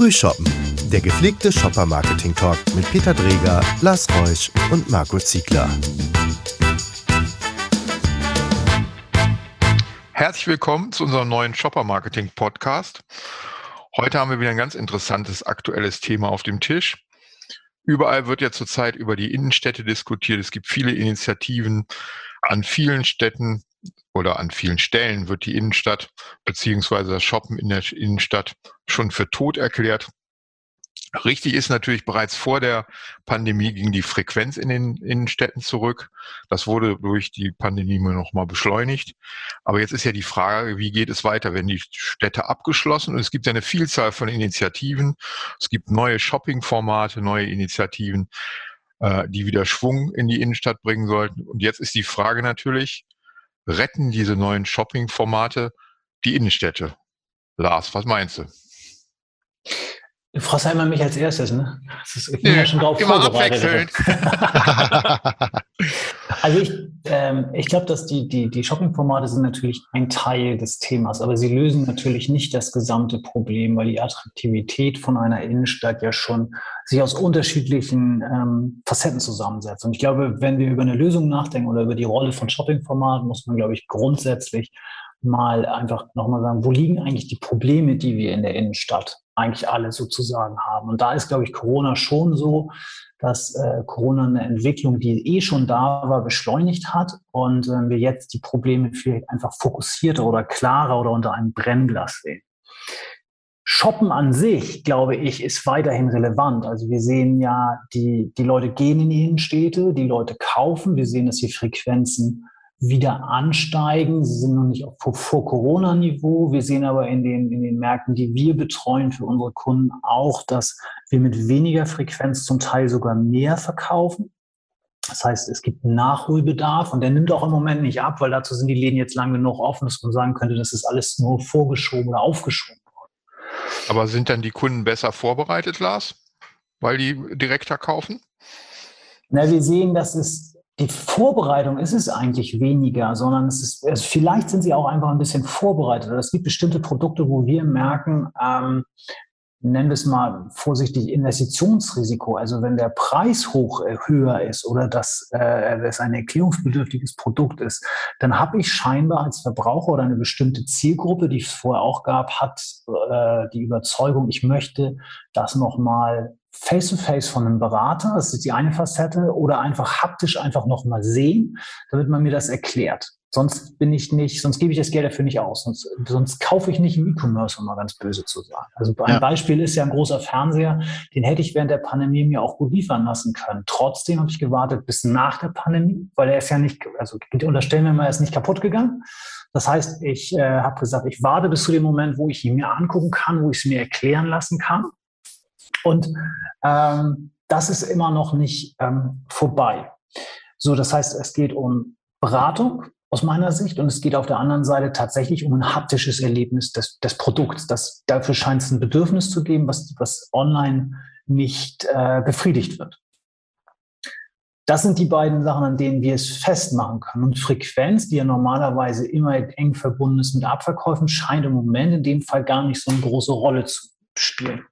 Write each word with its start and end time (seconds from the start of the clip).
Frühshoppen, 0.00 0.46
der 0.90 1.02
gepflegte 1.02 1.52
Shopper-Marketing-Talk 1.52 2.56
mit 2.74 2.90
Peter 2.90 3.12
Dreger, 3.12 3.60
Lars 3.82 4.06
Reusch 4.14 4.50
und 4.70 4.88
Marco 4.88 5.18
Ziegler. 5.18 5.68
Herzlich 10.12 10.46
willkommen 10.46 10.90
zu 10.92 11.04
unserem 11.04 11.28
neuen 11.28 11.54
Shopper-Marketing-Podcast. 11.54 13.02
Heute 13.98 14.18
haben 14.18 14.30
wir 14.30 14.40
wieder 14.40 14.48
ein 14.48 14.56
ganz 14.56 14.74
interessantes 14.74 15.42
aktuelles 15.42 16.00
Thema 16.00 16.30
auf 16.30 16.42
dem 16.44 16.60
Tisch. 16.60 17.04
Überall 17.84 18.26
wird 18.26 18.40
ja 18.40 18.50
zurzeit 18.50 18.96
über 18.96 19.16
die 19.16 19.34
Innenstädte 19.34 19.84
diskutiert. 19.84 20.40
Es 20.40 20.50
gibt 20.50 20.66
viele 20.66 20.92
Initiativen 20.92 21.84
an 22.40 22.62
vielen 22.62 23.04
Städten 23.04 23.64
oder 24.12 24.38
an 24.38 24.50
vielen 24.50 24.78
Stellen 24.78 25.28
wird 25.28 25.46
die 25.46 25.56
Innenstadt 25.56 26.10
beziehungsweise 26.44 27.10
das 27.10 27.22
Shoppen 27.22 27.58
in 27.58 27.68
der 27.68 27.82
Innenstadt 27.92 28.54
schon 28.86 29.10
für 29.10 29.30
tot 29.30 29.56
erklärt. 29.56 30.08
Richtig 31.24 31.54
ist 31.54 31.70
natürlich 31.70 32.04
bereits 32.04 32.36
vor 32.36 32.60
der 32.60 32.86
Pandemie 33.26 33.72
ging 33.72 33.90
die 33.90 34.02
Frequenz 34.02 34.56
in 34.56 34.68
den 34.68 34.94
Innenstädten 34.96 35.60
zurück. 35.60 36.08
Das 36.48 36.68
wurde 36.68 36.98
durch 37.00 37.32
die 37.32 37.50
Pandemie 37.50 37.98
nochmal 37.98 38.46
beschleunigt. 38.46 39.14
Aber 39.64 39.80
jetzt 39.80 39.92
ist 39.92 40.04
ja 40.04 40.12
die 40.12 40.22
Frage, 40.22 40.78
wie 40.78 40.92
geht 40.92 41.10
es 41.10 41.24
weiter, 41.24 41.52
wenn 41.52 41.66
die 41.66 41.80
Städte 41.80 42.48
abgeschlossen 42.48 43.14
und 43.14 43.20
es 43.20 43.32
gibt 43.32 43.46
ja 43.46 43.50
eine 43.50 43.62
Vielzahl 43.62 44.12
von 44.12 44.28
Initiativen. 44.28 45.16
Es 45.58 45.68
gibt 45.68 45.90
neue 45.90 46.20
Shopping-Formate, 46.20 47.20
neue 47.22 47.46
Initiativen, 47.46 48.28
äh, 49.00 49.28
die 49.28 49.46
wieder 49.46 49.64
Schwung 49.64 50.12
in 50.14 50.28
die 50.28 50.40
Innenstadt 50.40 50.80
bringen 50.82 51.08
sollten. 51.08 51.42
Und 51.42 51.60
jetzt 51.60 51.80
ist 51.80 51.96
die 51.96 52.04
Frage 52.04 52.42
natürlich, 52.42 53.04
retten 53.70 54.10
diese 54.10 54.36
neuen 54.36 54.66
Shopping-Formate 54.66 55.70
die 56.24 56.36
Innenstädte? 56.36 56.94
Lars, 57.56 57.94
was 57.94 58.04
meinst 58.04 58.38
du? 58.38 58.46
Fragst 60.38 60.66
einmal 60.66 60.88
mich 60.88 61.02
als 61.02 61.16
erstes, 61.16 61.50
ne? 61.50 61.80
Ist, 62.14 62.28
ich 62.28 62.42
bin 62.42 62.52
ja, 62.52 62.58
ja 62.60 62.66
schon 62.66 62.78
drauf 62.78 63.00
immer 63.00 63.20
vorbereitet. 63.20 63.90
also 66.50 66.62
ich, 66.62 66.72
ähm, 67.04 67.46
ich 67.54 67.66
glaube, 67.66 67.86
dass 67.86 68.06
die, 68.06 68.28
die, 68.28 68.50
die 68.50 68.64
Shopping-Formate 68.64 69.28
sind 69.28 69.42
natürlich 69.42 69.80
ein 69.92 70.08
Teil 70.08 70.58
des 70.58 70.80
Themas, 70.80 71.22
aber 71.22 71.36
sie 71.36 71.54
lösen 71.54 71.84
natürlich 71.84 72.28
nicht 72.28 72.52
das 72.54 72.72
gesamte 72.72 73.20
Problem, 73.20 73.76
weil 73.76 73.86
die 73.86 74.00
Attraktivität 74.00 74.98
von 74.98 75.16
einer 75.16 75.42
Innenstadt 75.42 76.02
ja 76.02 76.12
schon 76.12 76.50
sich 76.86 77.00
aus 77.00 77.14
unterschiedlichen 77.14 78.22
ähm, 78.22 78.82
Facetten 78.84 79.20
zusammensetzt. 79.20 79.84
Und 79.84 79.92
ich 79.92 80.00
glaube, 80.00 80.40
wenn 80.40 80.58
wir 80.58 80.68
über 80.68 80.82
eine 80.82 80.94
Lösung 80.94 81.28
nachdenken 81.28 81.68
oder 81.68 81.82
über 81.82 81.94
die 81.94 82.04
Rolle 82.04 82.32
von 82.32 82.48
Shopping-Formaten, 82.48 83.28
muss 83.28 83.46
man, 83.46 83.56
glaube 83.56 83.74
ich, 83.74 83.86
grundsätzlich 83.86 84.72
mal 85.22 85.66
einfach 85.66 86.06
nochmal 86.14 86.40
sagen, 86.40 86.64
wo 86.64 86.72
liegen 86.72 86.98
eigentlich 86.98 87.28
die 87.28 87.38
Probleme, 87.40 87.96
die 87.96 88.16
wir 88.16 88.32
in 88.32 88.42
der 88.42 88.56
Innenstadt 88.56 89.18
eigentlich 89.36 89.68
alle 89.68 89.92
sozusagen 89.92 90.58
haben. 90.58 90.88
Und 90.88 91.00
da 91.00 91.12
ist, 91.12 91.28
glaube 91.28 91.44
ich, 91.44 91.52
Corona 91.52 91.94
schon 91.94 92.34
so, 92.34 92.70
dass 93.20 93.54
äh, 93.54 93.82
Corona 93.86 94.26
eine 94.26 94.42
Entwicklung, 94.42 94.98
die 94.98 95.36
eh 95.36 95.40
schon 95.40 95.66
da 95.66 96.08
war, 96.08 96.24
beschleunigt 96.24 96.94
hat 96.94 97.12
und 97.32 97.68
äh, 97.68 97.88
wir 97.88 97.98
jetzt 97.98 98.32
die 98.32 98.40
Probleme 98.40 98.92
vielleicht 98.92 99.28
einfach 99.28 99.52
fokussierter 99.60 100.24
oder 100.24 100.44
klarer 100.44 101.00
oder 101.00 101.10
unter 101.10 101.34
einem 101.34 101.52
Brennglas 101.52 102.20
sehen. 102.22 102.42
Shoppen 103.62 104.10
an 104.10 104.32
sich, 104.32 104.82
glaube 104.82 105.14
ich, 105.14 105.44
ist 105.44 105.64
weiterhin 105.64 106.08
relevant. 106.08 106.66
Also 106.66 106.88
wir 106.88 107.00
sehen 107.00 107.40
ja, 107.40 107.78
die, 107.94 108.32
die 108.36 108.42
Leute 108.42 108.70
gehen 108.70 109.00
in 109.00 109.10
die 109.10 109.24
Innenstädte, 109.26 109.94
die 109.94 110.08
Leute 110.08 110.34
kaufen. 110.40 110.96
Wir 110.96 111.06
sehen, 111.06 111.26
dass 111.26 111.36
die 111.36 111.52
Frequenzen 111.52 112.46
wieder 112.80 113.28
ansteigen. 113.28 114.24
Sie 114.24 114.40
sind 114.40 114.54
noch 114.54 114.64
nicht 114.64 114.84
auf 114.84 115.18
Vor-Corona-Niveau. 115.18 116.50
Wir 116.50 116.62
sehen 116.62 116.84
aber 116.84 117.06
in 117.08 117.22
den, 117.22 117.52
in 117.52 117.62
den 117.62 117.78
Märkten, 117.78 118.14
die 118.14 118.34
wir 118.34 118.56
betreuen 118.56 119.12
für 119.12 119.26
unsere 119.26 119.52
Kunden 119.52 119.90
auch, 120.02 120.42
dass 120.46 120.78
wir 121.10 121.20
mit 121.20 121.48
weniger 121.48 121.84
Frequenz 121.84 122.44
zum 122.44 122.58
Teil 122.58 122.88
sogar 122.88 123.14
mehr 123.14 123.58
verkaufen. 123.58 124.32
Das 125.06 125.24
heißt, 125.24 125.48
es 125.48 125.60
gibt 125.60 125.84
Nachholbedarf 125.84 126.92
und 126.92 127.00
der 127.00 127.10
nimmt 127.10 127.30
auch 127.32 127.42
im 127.42 127.50
Moment 127.50 127.82
nicht 127.82 128.00
ab, 128.00 128.20
weil 128.20 128.30
dazu 128.30 128.54
sind 128.54 128.68
die 128.68 128.74
Läden 128.74 128.96
jetzt 128.96 129.14
lang 129.14 129.32
genug 129.32 129.58
offen, 129.58 129.86
dass 129.86 130.02
man 130.02 130.12
sagen 130.12 130.34
könnte, 130.34 130.54
das 130.54 130.72
ist 130.72 130.84
alles 130.84 131.18
nur 131.18 131.40
vorgeschoben 131.40 132.08
oder 132.08 132.20
aufgeschoben 132.20 132.80
worden. 132.94 133.12
Aber 133.88 134.06
sind 134.06 134.28
dann 134.30 134.40
die 134.40 134.50
Kunden 134.50 134.84
besser 134.84 135.12
vorbereitet, 135.12 135.80
Lars, 135.80 136.14
weil 136.80 136.96
die 136.96 137.16
direkter 137.36 137.76
kaufen? 137.76 138.20
Na, 139.28 139.50
wir 139.50 139.62
sehen, 139.62 139.94
dass 139.94 140.14
es 140.14 140.49
die 140.80 140.88
Vorbereitung 140.88 141.78
ist 141.78 141.92
es 141.92 142.08
eigentlich 142.08 142.58
weniger, 142.58 143.14
sondern 143.14 143.46
es 143.46 143.62
ist, 143.62 143.86
also 143.86 144.02
vielleicht 144.02 144.48
sind 144.48 144.62
sie 144.62 144.72
auch 144.72 144.86
einfach 144.86 145.10
ein 145.10 145.18
bisschen 145.18 145.44
vorbereitet. 145.44 146.10
Es 146.12 146.30
gibt 146.30 146.44
bestimmte 146.44 146.80
Produkte, 146.80 147.28
wo 147.28 147.44
wir 147.44 147.64
merken, 147.64 148.28
ähm, 148.40 148.84
nennen 149.62 149.90
wir 149.90 149.94
es 149.94 150.06
mal 150.06 150.46
vorsichtig 150.54 151.10
Investitionsrisiko. 151.10 152.36
Also 152.36 152.62
wenn 152.62 152.78
der 152.78 152.88
Preis 152.88 153.52
hoch 153.52 153.84
äh, 153.84 153.98
höher 154.06 154.40
ist 154.40 154.64
oder 154.64 154.88
dass 154.88 155.28
äh, 155.32 155.78
es 155.86 156.00
ein 156.00 156.14
erklärungsbedürftiges 156.14 157.14
Produkt 157.14 157.60
ist, 157.60 157.86
dann 158.18 158.38
habe 158.38 158.58
ich 158.58 158.72
scheinbar 158.72 159.24
als 159.24 159.42
Verbraucher 159.42 159.92
oder 159.92 160.04
eine 160.04 160.16
bestimmte 160.16 160.64
Zielgruppe, 160.64 161.28
die 161.28 161.42
es 161.42 161.52
vorher 161.52 161.82
auch 161.82 162.04
gab, 162.04 162.30
hat 162.40 162.58
äh, 162.88 163.48
die 163.52 163.60
Überzeugung, 163.60 164.30
ich 164.30 164.42
möchte 164.42 164.96
das 165.34 165.56
nochmal 165.56 166.38
face-to-face 166.52 167.28
von 167.28 167.46
einem 167.46 167.58
Berater, 167.58 168.12
das 168.14 168.34
ist 168.34 168.44
die 168.44 168.52
eine 168.52 168.72
Facette, 168.72 169.34
oder 169.34 169.60
einfach 169.60 170.02
haptisch 170.02 170.38
einfach 170.38 170.66
nochmal 170.66 171.02
sehen, 171.02 171.58
damit 171.90 172.08
man 172.08 172.22
mir 172.22 172.32
das 172.32 172.48
erklärt. 172.48 173.10
Sonst 173.32 173.78
bin 173.78 173.92
ich 173.92 174.12
nicht, 174.12 174.42
sonst 174.42 174.58
gebe 174.58 174.72
ich 174.72 174.78
das 174.78 174.90
Geld 174.90 175.04
dafür 175.04 175.24
nicht 175.24 175.38
aus. 175.38 175.62
Sonst, 175.62 175.88
sonst 176.04 176.40
kaufe 176.40 176.72
ich 176.72 176.80
nicht 176.80 176.98
im 176.98 177.06
E-Commerce, 177.06 177.60
um 177.60 177.66
mal 177.66 177.76
ganz 177.76 177.94
böse 177.94 178.24
zu 178.24 178.40
sagen. 178.42 178.66
Also 178.74 178.92
ein 179.04 179.14
ja. 179.14 179.20
Beispiel 179.20 179.60
ist 179.60 179.76
ja 179.76 179.84
ein 179.84 179.90
großer 179.90 180.18
Fernseher, 180.18 180.80
den 181.14 181.22
hätte 181.22 181.40
ich 181.40 181.54
während 181.54 181.70
der 181.70 181.78
Pandemie 181.78 182.24
mir 182.24 182.42
auch 182.42 182.58
gut 182.58 182.72
liefern 182.72 183.04
lassen 183.04 183.32
können. 183.32 183.62
Trotzdem 183.66 184.18
habe 184.18 184.30
ich 184.30 184.40
gewartet 184.40 184.84
bis 184.84 185.04
nach 185.04 185.38
der 185.38 185.50
Pandemie, 185.50 186.10
weil 186.16 186.28
er 186.28 186.38
ist 186.38 186.48
ja 186.48 186.58
nicht, 186.58 186.82
also 186.98 187.18
unterstellen 187.44 187.84
wir 187.84 187.92
mal, 187.92 188.04
er 188.04 188.10
ist 188.10 188.20
nicht 188.20 188.34
kaputt 188.34 188.60
gegangen. 188.60 189.04
Das 189.52 189.68
heißt, 189.68 190.02
ich 190.02 190.36
äh, 190.36 190.60
habe 190.60 190.80
gesagt, 190.80 191.06
ich 191.06 191.22
warte 191.22 191.48
bis 191.48 191.62
zu 191.62 191.70
dem 191.70 191.84
Moment, 191.84 192.18
wo 192.18 192.28
ich 192.28 192.44
ihn 192.44 192.56
mir 192.56 192.72
angucken 192.72 193.12
kann, 193.12 193.44
wo 193.44 193.50
ich 193.50 193.58
es 193.58 193.64
mir 193.64 193.78
erklären 193.78 194.26
lassen 194.26 194.58
kann. 194.58 194.86
Und 195.84 196.08
ähm, 196.64 197.32
das 197.48 197.68
ist 197.68 197.82
immer 197.82 198.10
noch 198.10 198.32
nicht 198.32 198.76
ähm, 198.78 199.24
vorbei. 199.28 199.90
So, 200.58 200.74
das 200.74 200.92
heißt, 200.92 201.18
es 201.20 201.32
geht 201.32 201.52
um 201.52 201.96
Beratung 202.20 202.84
aus 203.10 203.22
meiner 203.22 203.50
Sicht 203.50 203.78
und 203.78 203.86
es 203.86 204.00
geht 204.00 204.14
auf 204.14 204.26
der 204.26 204.38
anderen 204.38 204.64
Seite 204.64 204.92
tatsächlich 204.92 205.44
um 205.44 205.54
ein 205.54 205.74
haptisches 205.74 206.20
Erlebnis 206.20 206.70
des, 206.72 206.98
des 207.00 207.16
Produkts. 207.16 207.66
Das, 207.66 208.04
dafür 208.06 208.34
scheint 208.34 208.62
es 208.62 208.70
ein 208.70 208.78
Bedürfnis 208.78 209.30
zu 209.30 209.42
geben, 209.42 209.66
was, 209.66 209.94
was 209.98 210.28
online 210.32 210.92
nicht 211.26 211.86
äh, 211.92 212.22
befriedigt 212.24 212.78
wird. 212.78 213.00
Das 214.66 214.82
sind 214.82 215.00
die 215.00 215.06
beiden 215.06 215.42
Sachen, 215.42 215.64
an 215.64 215.76
denen 215.76 216.02
wir 216.02 216.14
es 216.14 216.36
festmachen 216.36 217.00
können. 217.00 217.24
Und 217.24 217.38
Frequenz, 217.40 218.08
die 218.08 218.16
ja 218.16 218.24
normalerweise 218.24 219.08
immer 219.08 219.34
eng 219.34 219.74
verbunden 219.74 220.20
ist 220.20 220.34
mit 220.34 220.44
Abverkäufen, 220.44 221.08
scheint 221.08 221.44
im 221.44 221.52
Moment 221.52 221.94
in 221.94 222.02
dem 222.04 222.22
Fall 222.22 222.44
gar 222.44 222.64
nicht 222.64 222.80
so 222.80 222.92
eine 222.92 223.00
große 223.00 223.32
Rolle 223.32 223.64
zu 223.64 223.88
spielen 224.16 224.62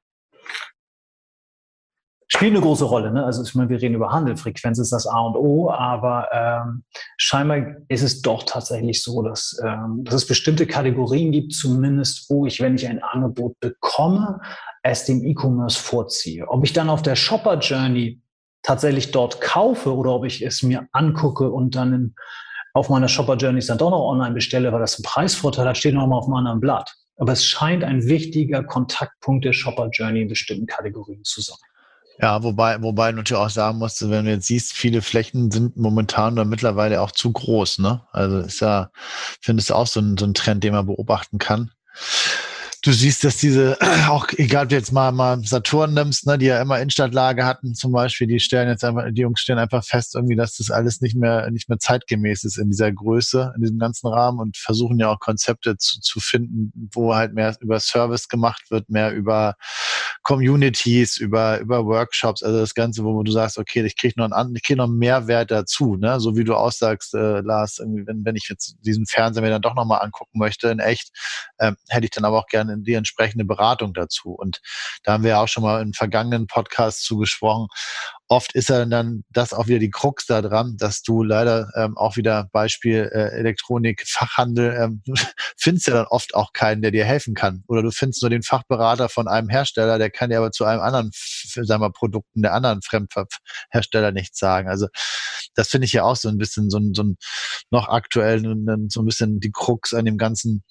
spielt 2.29 2.53
eine 2.53 2.61
große 2.61 2.85
Rolle. 2.85 3.11
Ne? 3.11 3.25
Also 3.25 3.43
ich 3.43 3.55
meine, 3.55 3.71
wir 3.71 3.81
reden 3.81 3.95
über 3.95 4.13
Handel, 4.13 4.37
Frequenz 4.37 4.79
ist 4.79 4.93
das 4.93 5.07
A 5.07 5.21
und 5.21 5.37
O, 5.37 5.71
aber 5.71 6.29
ähm, 6.33 6.85
scheinbar 7.17 7.77
ist 7.89 8.03
es 8.03 8.21
doch 8.23 8.43
tatsächlich 8.45 9.03
so, 9.03 9.23
dass, 9.23 9.59
ähm, 9.65 10.05
dass 10.05 10.15
es 10.15 10.27
bestimmte 10.27 10.67
Kategorien 10.67 11.33
gibt, 11.33 11.55
zumindest 11.55 12.29
wo 12.29 12.47
ich, 12.47 12.61
wenn 12.61 12.75
ich 12.75 12.87
ein 12.87 13.03
Angebot 13.03 13.59
bekomme, 13.61 14.41
es 14.83 15.07
dem 15.07 15.25
E-Commerce 15.25 15.79
vorziehe. 15.79 16.47
Ob 16.49 16.65
ich 16.65 16.73
dann 16.73 16.91
auf 16.91 17.03
der 17.03 17.17
Shopper 17.17 17.59
Journey 17.59 18.21
tatsächlich 18.63 19.11
dort 19.11 19.41
kaufe 19.41 19.95
oder 19.95 20.13
ob 20.13 20.25
ich 20.25 20.43
es 20.43 20.63
mir 20.63 20.87
angucke 20.93 21.51
und 21.51 21.75
dann 21.75 21.93
in, 21.95 22.15
auf 22.75 22.91
meiner 22.91 23.09
Shopper 23.09 23.37
Journey 23.37 23.65
dann 23.65 23.79
doch 23.79 23.91
noch 23.91 24.07
online 24.07 24.35
bestelle, 24.35 24.71
weil 24.73 24.81
das 24.81 24.97
einen 24.97 25.05
Preisvorteil 25.05 25.67
hat, 25.67 25.79
steht 25.79 25.95
noch 25.95 26.07
mal 26.07 26.19
auf 26.19 26.27
einem 26.27 26.35
anderen 26.35 26.61
Blatt. 26.61 26.95
Aber 27.17 27.33
es 27.33 27.45
scheint 27.45 27.83
ein 27.83 28.05
wichtiger 28.05 28.63
Kontaktpunkt 28.63 29.45
der 29.45 29.53
Shopper 29.53 29.89
Journey 29.91 30.23
in 30.23 30.29
bestimmten 30.29 30.67
Kategorien 30.67 31.25
zu 31.25 31.41
sein. 31.41 31.57
Ja, 32.21 32.43
wobei, 32.43 32.83
wobei 32.83 33.13
natürlich 33.13 33.41
auch 33.41 33.51
sagen 33.51 33.79
musste, 33.79 34.11
wenn 34.11 34.25
du 34.25 34.33
jetzt 34.33 34.49
siehst, 34.49 34.73
viele 34.73 35.03
Flächen 35.03 35.53
sind 35.53 35.77
momentan 35.77 36.33
oder 36.35 36.45
mittlerweile 36.45 37.01
auch 37.01 37.13
zu 37.13 37.31
groß, 37.33 37.79
ne? 37.79 38.03
Also 38.11 38.39
ist 38.39 38.61
ja, 38.61 38.91
findest 39.41 39.71
du 39.71 39.75
auch 39.75 39.87
so 39.87 40.01
ein, 40.01 40.19
so 40.19 40.25
ein 40.25 40.35
Trend, 40.35 40.65
den 40.65 40.73
man 40.75 40.87
beobachten 40.87 41.39
kann 41.39 41.71
du 42.83 42.93
siehst, 42.93 43.25
dass 43.25 43.37
diese, 43.37 43.77
auch 44.09 44.27
egal 44.37 44.65
ob 44.65 44.69
du 44.71 44.77
jetzt 44.77 44.93
mal, 44.93 45.13
mal 45.13 45.43
Saturn 45.45 45.95
nimmst, 45.95 46.27
ne, 46.27 46.39
die 46.39 46.47
ja 46.47 46.61
immer 46.61 46.79
Innenstadtlage 46.79 47.45
hatten 47.45 47.75
zum 47.75 47.93
Beispiel, 47.93 48.27
die 48.27 48.41
stellen 48.41 48.69
jetzt 48.69 48.85
einfach, 48.85 49.05
die 49.11 49.21
Jungs 49.21 49.41
stellen 49.41 49.59
einfach 49.59 49.85
fest 49.85 50.15
irgendwie, 50.15 50.37
dass 50.37 50.57
das 50.57 50.71
alles 50.71 51.01
nicht 51.01 51.17
mehr, 51.17 51.51
nicht 51.51 51.69
mehr 51.69 51.79
zeitgemäß 51.79 52.45
ist 52.45 52.59
in 52.59 52.71
dieser 52.71 52.93
Größe, 52.93 53.53
in 53.57 53.63
diesem 53.63 53.79
ganzen 53.79 54.09
Rahmen 54.09 54.39
und 54.39 54.57
versuchen 54.57 54.99
ja 54.99 55.09
auch 55.11 55.21
Konzepte 55.21 55.77
zu, 55.77 56.01
zu 56.01 56.21
finden, 56.21 56.73
wo 56.93 57.15
halt 57.15 57.35
mehr 57.35 57.55
über 57.61 57.81
Service 57.81 58.29
gemacht 58.29 58.71
wird, 58.71 58.89
mehr 58.89 59.13
über 59.13 59.55
Communities, 60.29 61.17
über, 61.17 61.59
über 61.59 61.87
Workshops, 61.87 62.43
also 62.43 62.59
das 62.59 62.75
Ganze, 62.75 63.03
wo 63.03 63.23
du 63.23 63.33
sagst, 63.33 63.57
okay, 63.57 63.83
ich 63.87 63.97
kriege 63.97 64.13
noch 64.21 64.31
einen, 64.31 64.55
ich 64.55 64.63
krieg 64.63 64.77
noch 64.77 64.85
einen 64.85 64.99
Mehrwert 64.99 65.51
dazu, 65.51 65.97
ne? 65.97 66.21
so 66.21 66.37
wie 66.37 66.45
du 66.45 66.55
aussagst, 66.55 67.15
äh, 67.15 67.41
Lars, 67.41 67.79
wenn, 67.79 68.27
wenn 68.27 68.37
ich 68.37 68.47
jetzt 68.51 68.77
diesen 68.83 69.07
Fernseher 69.07 69.43
mir 69.43 69.49
dann 69.49 69.63
doch 69.63 69.75
nochmal 69.75 70.03
angucken 70.03 70.39
möchte, 70.39 70.69
in 70.69 70.81
echt, 70.81 71.17
ähm, 71.59 71.79
hätte 71.89 72.05
ich 72.05 72.11
dann 72.11 72.27
aber 72.27 72.41
auch 72.41 72.47
gerne 72.47 72.77
die 72.77 72.93
entsprechende 72.93 73.47
Beratung 73.47 73.95
dazu. 73.95 74.33
Und 74.33 74.61
da 75.03 75.15
haben 75.15 75.23
wir 75.23 75.31
ja 75.31 75.43
auch 75.43 75.49
schon 75.49 75.63
mal 75.63 75.81
in 75.81 75.95
vergangenen 75.95 76.47
Podcasts 76.47 77.03
zugesprochen 77.05 77.69
oft 78.29 78.55
ist 78.55 78.71
er 78.71 78.85
dann 78.87 79.25
das 79.31 79.53
auch 79.53 79.67
wieder 79.67 79.79
die 79.79 79.91
Krux 79.91 80.27
da 80.27 80.43
dran, 80.43 80.77
dass 80.79 81.03
du 81.03 81.23
leider 81.23 81.71
ähm, 81.75 81.97
auch 81.97 82.17
wieder 82.17 82.49
Beispiel 82.53 83.11
äh, 83.13 83.39
Elektronik, 83.39 84.05
Fachhandel, 84.07 84.77
ähm, 84.79 85.03
findest 85.57 85.87
ja 85.87 85.95
dann 85.95 86.07
oft 86.07 86.35
auch 86.35 86.53
keinen, 86.53 86.83
der 86.83 86.91
dir 86.91 87.05
helfen 87.05 87.35
kann. 87.35 87.65
Oder 87.69 87.83
du 87.83 87.91
findest 87.91 88.23
nur 88.23 88.31
den 88.31 88.43
Fachberater 88.43 89.09
von 89.09 89.29
einem 89.29 89.49
Hersteller, 89.49 89.99
der 89.99 90.11
kann 90.11 90.31
dir 90.31 90.39
aber 90.39 90.53
zu 90.53 90.65
einem 90.65 90.83
anderen, 90.83 91.11
sagen 91.13 91.83
wir, 91.83 91.91
Produkten 91.91 92.43
der 92.43 92.53
anderen 92.53 92.83
Fremdhersteller 92.83 94.13
nichts 94.13 94.39
sagen. 94.39 94.69
Also 94.69 94.89
das 95.55 95.69
finde 95.69 95.87
ich 95.87 95.93
ja 95.93 96.05
auch 96.05 96.17
so 96.17 96.29
ein 96.29 96.39
bisschen 96.39 96.71
so 96.71 96.79
ein, 96.79 96.95
so 96.95 97.03
ein 97.03 97.17
noch 97.71 97.89
aktuell 97.89 98.41
so 98.89 99.03
ein 99.03 99.07
bisschen 99.07 99.41
die 99.41 99.51
Krux 99.51 99.95
an 99.95 100.05
dem 100.05 100.19
ganzen 100.19 100.63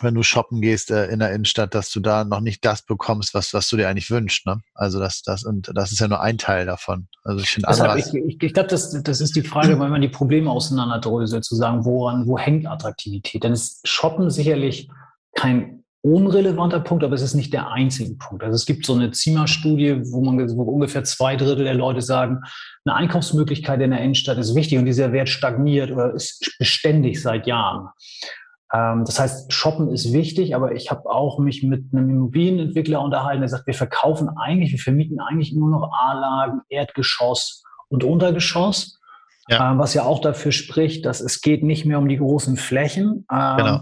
wenn 0.00 0.14
du 0.14 0.22
shoppen 0.22 0.60
gehst 0.60 0.90
äh, 0.90 1.06
in 1.06 1.18
der 1.18 1.32
Innenstadt, 1.32 1.74
dass 1.74 1.90
du 1.90 2.00
da 2.00 2.24
noch 2.24 2.40
nicht 2.40 2.64
das 2.64 2.82
bekommst, 2.82 3.34
was, 3.34 3.52
was 3.52 3.68
du 3.68 3.76
dir 3.76 3.88
eigentlich 3.88 4.10
wünschst. 4.10 4.46
Ne? 4.46 4.60
Also 4.74 4.98
das, 4.98 5.22
das, 5.22 5.44
und 5.44 5.70
das 5.74 5.92
ist 5.92 6.00
ja 6.00 6.08
nur 6.08 6.20
ein 6.20 6.38
Teil 6.38 6.66
davon. 6.66 7.08
Also 7.24 7.42
ich 7.42 7.50
finde 7.50 7.68
ich, 7.98 8.14
ich, 8.14 8.42
ich 8.42 8.54
glaube, 8.54 8.68
das, 8.68 9.02
das 9.02 9.20
ist 9.20 9.36
die 9.36 9.42
Frage, 9.42 9.78
wenn 9.78 9.90
man 9.90 10.00
die 10.00 10.08
Probleme 10.08 10.50
auseinanderdröselt, 10.50 11.44
zu 11.44 11.54
sagen, 11.54 11.84
woran, 11.84 12.26
wo 12.26 12.38
hängt 12.38 12.66
Attraktivität? 12.66 13.44
Denn 13.44 13.52
ist 13.52 13.86
Shoppen 13.86 14.30
sicherlich 14.30 14.88
kein 15.34 15.82
unrelevanter 16.02 16.80
Punkt, 16.80 17.04
aber 17.04 17.14
es 17.14 17.22
ist 17.22 17.34
nicht 17.34 17.52
der 17.52 17.70
einzige 17.70 18.14
Punkt. 18.16 18.42
Also 18.42 18.56
es 18.56 18.66
gibt 18.66 18.84
so 18.84 18.94
eine 18.94 19.12
ZIMA-Studie, 19.12 20.00
wo 20.10 20.20
man 20.20 20.38
wo 20.56 20.62
ungefähr 20.62 21.04
zwei 21.04 21.36
Drittel 21.36 21.64
der 21.64 21.74
Leute 21.74 22.02
sagen, 22.02 22.40
eine 22.84 22.96
Einkaufsmöglichkeit 22.96 23.80
in 23.80 23.92
der 23.92 24.00
Innenstadt 24.00 24.38
ist 24.38 24.56
wichtig 24.56 24.78
und 24.78 24.86
dieser 24.86 25.12
Wert 25.12 25.28
stagniert 25.28 25.92
oder 25.92 26.12
ist 26.12 26.56
beständig 26.58 27.22
seit 27.22 27.46
Jahren. 27.46 27.88
Ähm, 28.72 29.04
das 29.04 29.18
heißt, 29.18 29.52
Shoppen 29.52 29.90
ist 29.90 30.12
wichtig, 30.12 30.54
aber 30.54 30.72
ich 30.72 30.90
habe 30.90 31.10
auch 31.10 31.38
mich 31.38 31.62
mit 31.62 31.92
einem 31.92 32.08
Immobilienentwickler 32.08 33.02
unterhalten, 33.02 33.40
der 33.40 33.48
sagt, 33.48 33.66
wir 33.66 33.74
verkaufen 33.74 34.30
eigentlich, 34.30 34.72
wir 34.72 34.78
vermieten 34.78 35.20
eigentlich 35.20 35.52
nur 35.52 35.70
noch 35.70 35.90
A-Lagen, 35.92 36.62
Erdgeschoss 36.68 37.62
und 37.88 38.04
Untergeschoss. 38.04 38.98
Ja. 39.48 39.72
Ähm, 39.72 39.78
was 39.78 39.92
ja 39.92 40.04
auch 40.04 40.20
dafür 40.20 40.52
spricht, 40.52 41.04
dass 41.04 41.20
es 41.20 41.40
geht 41.40 41.64
nicht 41.64 41.84
mehr 41.84 41.98
um 41.98 42.08
die 42.08 42.16
großen 42.16 42.56
Flächen. 42.56 43.26
Ähm, 43.30 43.56
genau. 43.56 43.80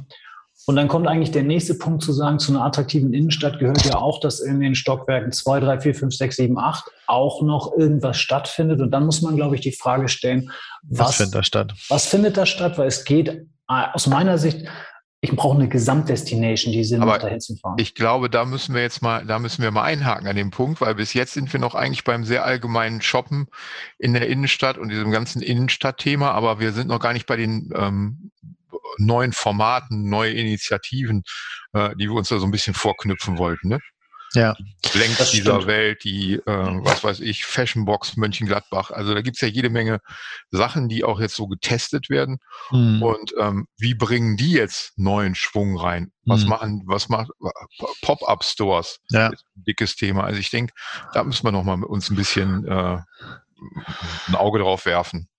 Und 0.66 0.76
dann 0.76 0.88
kommt 0.88 1.06
eigentlich 1.06 1.30
der 1.30 1.42
nächste 1.42 1.74
Punkt 1.74 2.02
zu 2.02 2.12
sagen, 2.12 2.38
zu 2.38 2.52
einer 2.52 2.64
attraktiven 2.64 3.12
Innenstadt 3.12 3.58
gehört 3.58 3.84
ja 3.84 3.96
auch, 3.96 4.20
dass 4.20 4.40
in 4.40 4.60
den 4.60 4.74
Stockwerken 4.74 5.32
2, 5.32 5.60
3, 5.60 5.80
4, 5.80 5.94
5, 5.94 6.14
6, 6.14 6.36
7, 6.36 6.58
8 6.58 6.84
auch 7.06 7.42
noch 7.42 7.76
irgendwas 7.76 8.18
stattfindet. 8.18 8.80
Und 8.80 8.90
dann 8.90 9.06
muss 9.06 9.22
man, 9.22 9.36
glaube 9.36 9.54
ich, 9.54 9.62
die 9.62 9.72
Frage 9.72 10.08
stellen, 10.08 10.50
was, 10.82 11.08
was 11.08 11.16
findet 11.16 11.34
da 11.34 11.42
statt? 11.42 11.74
Was 11.88 12.06
findet 12.06 12.36
da 12.36 12.46
statt? 12.46 12.78
Weil 12.78 12.88
es 12.88 13.04
geht 13.04 13.46
aus 13.70 14.06
meiner 14.06 14.38
Sicht, 14.38 14.66
ich 15.22 15.36
brauche 15.36 15.56
eine 15.56 15.68
Gesamtdestination, 15.68 16.72
die 16.72 16.82
Sinn 16.82 17.00
macht, 17.00 17.22
dahin 17.22 17.40
zu 17.40 17.54
fahren. 17.56 17.76
Ich 17.78 17.94
glaube, 17.94 18.30
da 18.30 18.44
müssen 18.44 18.74
wir 18.74 18.80
jetzt 18.82 19.02
mal, 19.02 19.24
da 19.26 19.38
müssen 19.38 19.62
wir 19.62 19.70
mal 19.70 19.82
einhaken 19.82 20.26
an 20.26 20.36
dem 20.36 20.50
Punkt, 20.50 20.80
weil 20.80 20.94
bis 20.94 21.12
jetzt 21.12 21.34
sind 21.34 21.52
wir 21.52 21.60
noch 21.60 21.74
eigentlich 21.74 22.04
beim 22.04 22.24
sehr 22.24 22.44
allgemeinen 22.44 23.02
Shoppen 23.02 23.48
in 23.98 24.14
der 24.14 24.26
Innenstadt 24.28 24.78
und 24.78 24.88
diesem 24.88 25.10
ganzen 25.10 25.42
Innenstadtthema, 25.42 26.30
aber 26.30 26.58
wir 26.58 26.72
sind 26.72 26.88
noch 26.88 27.00
gar 27.00 27.12
nicht 27.12 27.26
bei 27.26 27.36
den 27.36 27.70
ähm, 27.76 28.30
neuen 28.96 29.32
Formaten, 29.32 30.08
neue 30.08 30.32
Initiativen, 30.32 31.22
äh, 31.74 31.90
die 31.96 32.08
wir 32.08 32.14
uns 32.14 32.28
da 32.28 32.38
so 32.38 32.46
ein 32.46 32.50
bisschen 32.50 32.74
vorknüpfen 32.74 33.36
wollten. 33.36 33.68
Ne? 33.68 33.78
Ja. 34.34 34.56
Blank 34.92 35.16
dieser 35.32 35.66
Welt, 35.66 36.04
die, 36.04 36.34
äh, 36.34 36.40
was 36.46 37.02
weiß 37.02 37.20
ich, 37.20 37.44
Fashionbox 37.44 38.16
Mönchengladbach. 38.16 38.90
Also 38.90 39.14
da 39.14 39.22
gibt's 39.22 39.40
ja 39.40 39.48
jede 39.48 39.70
Menge 39.70 40.00
Sachen, 40.50 40.88
die 40.88 41.04
auch 41.04 41.20
jetzt 41.20 41.36
so 41.36 41.46
getestet 41.46 42.10
werden. 42.10 42.38
Mhm. 42.70 43.02
Und 43.02 43.34
ähm, 43.38 43.66
wie 43.78 43.94
bringen 43.94 44.36
die 44.36 44.52
jetzt 44.52 44.98
neuen 44.98 45.34
Schwung 45.34 45.78
rein? 45.78 46.12
Was 46.24 46.42
mhm. 46.42 46.48
machen, 46.48 46.82
was 46.86 47.08
macht 47.08 47.30
Pop-up-Stores? 48.02 49.00
Ja. 49.10 49.30
dickes 49.54 49.96
Thema. 49.96 50.24
Also 50.24 50.38
ich 50.38 50.50
denke, 50.50 50.74
da 51.12 51.24
müssen 51.24 51.44
wir 51.44 51.52
noch 51.52 51.64
mal 51.64 51.76
mit 51.76 51.88
uns 51.88 52.10
ein 52.10 52.16
bisschen 52.16 52.66
äh, 52.66 52.98
ein 54.28 54.34
Auge 54.34 54.60
drauf 54.60 54.86
werfen. 54.86 55.29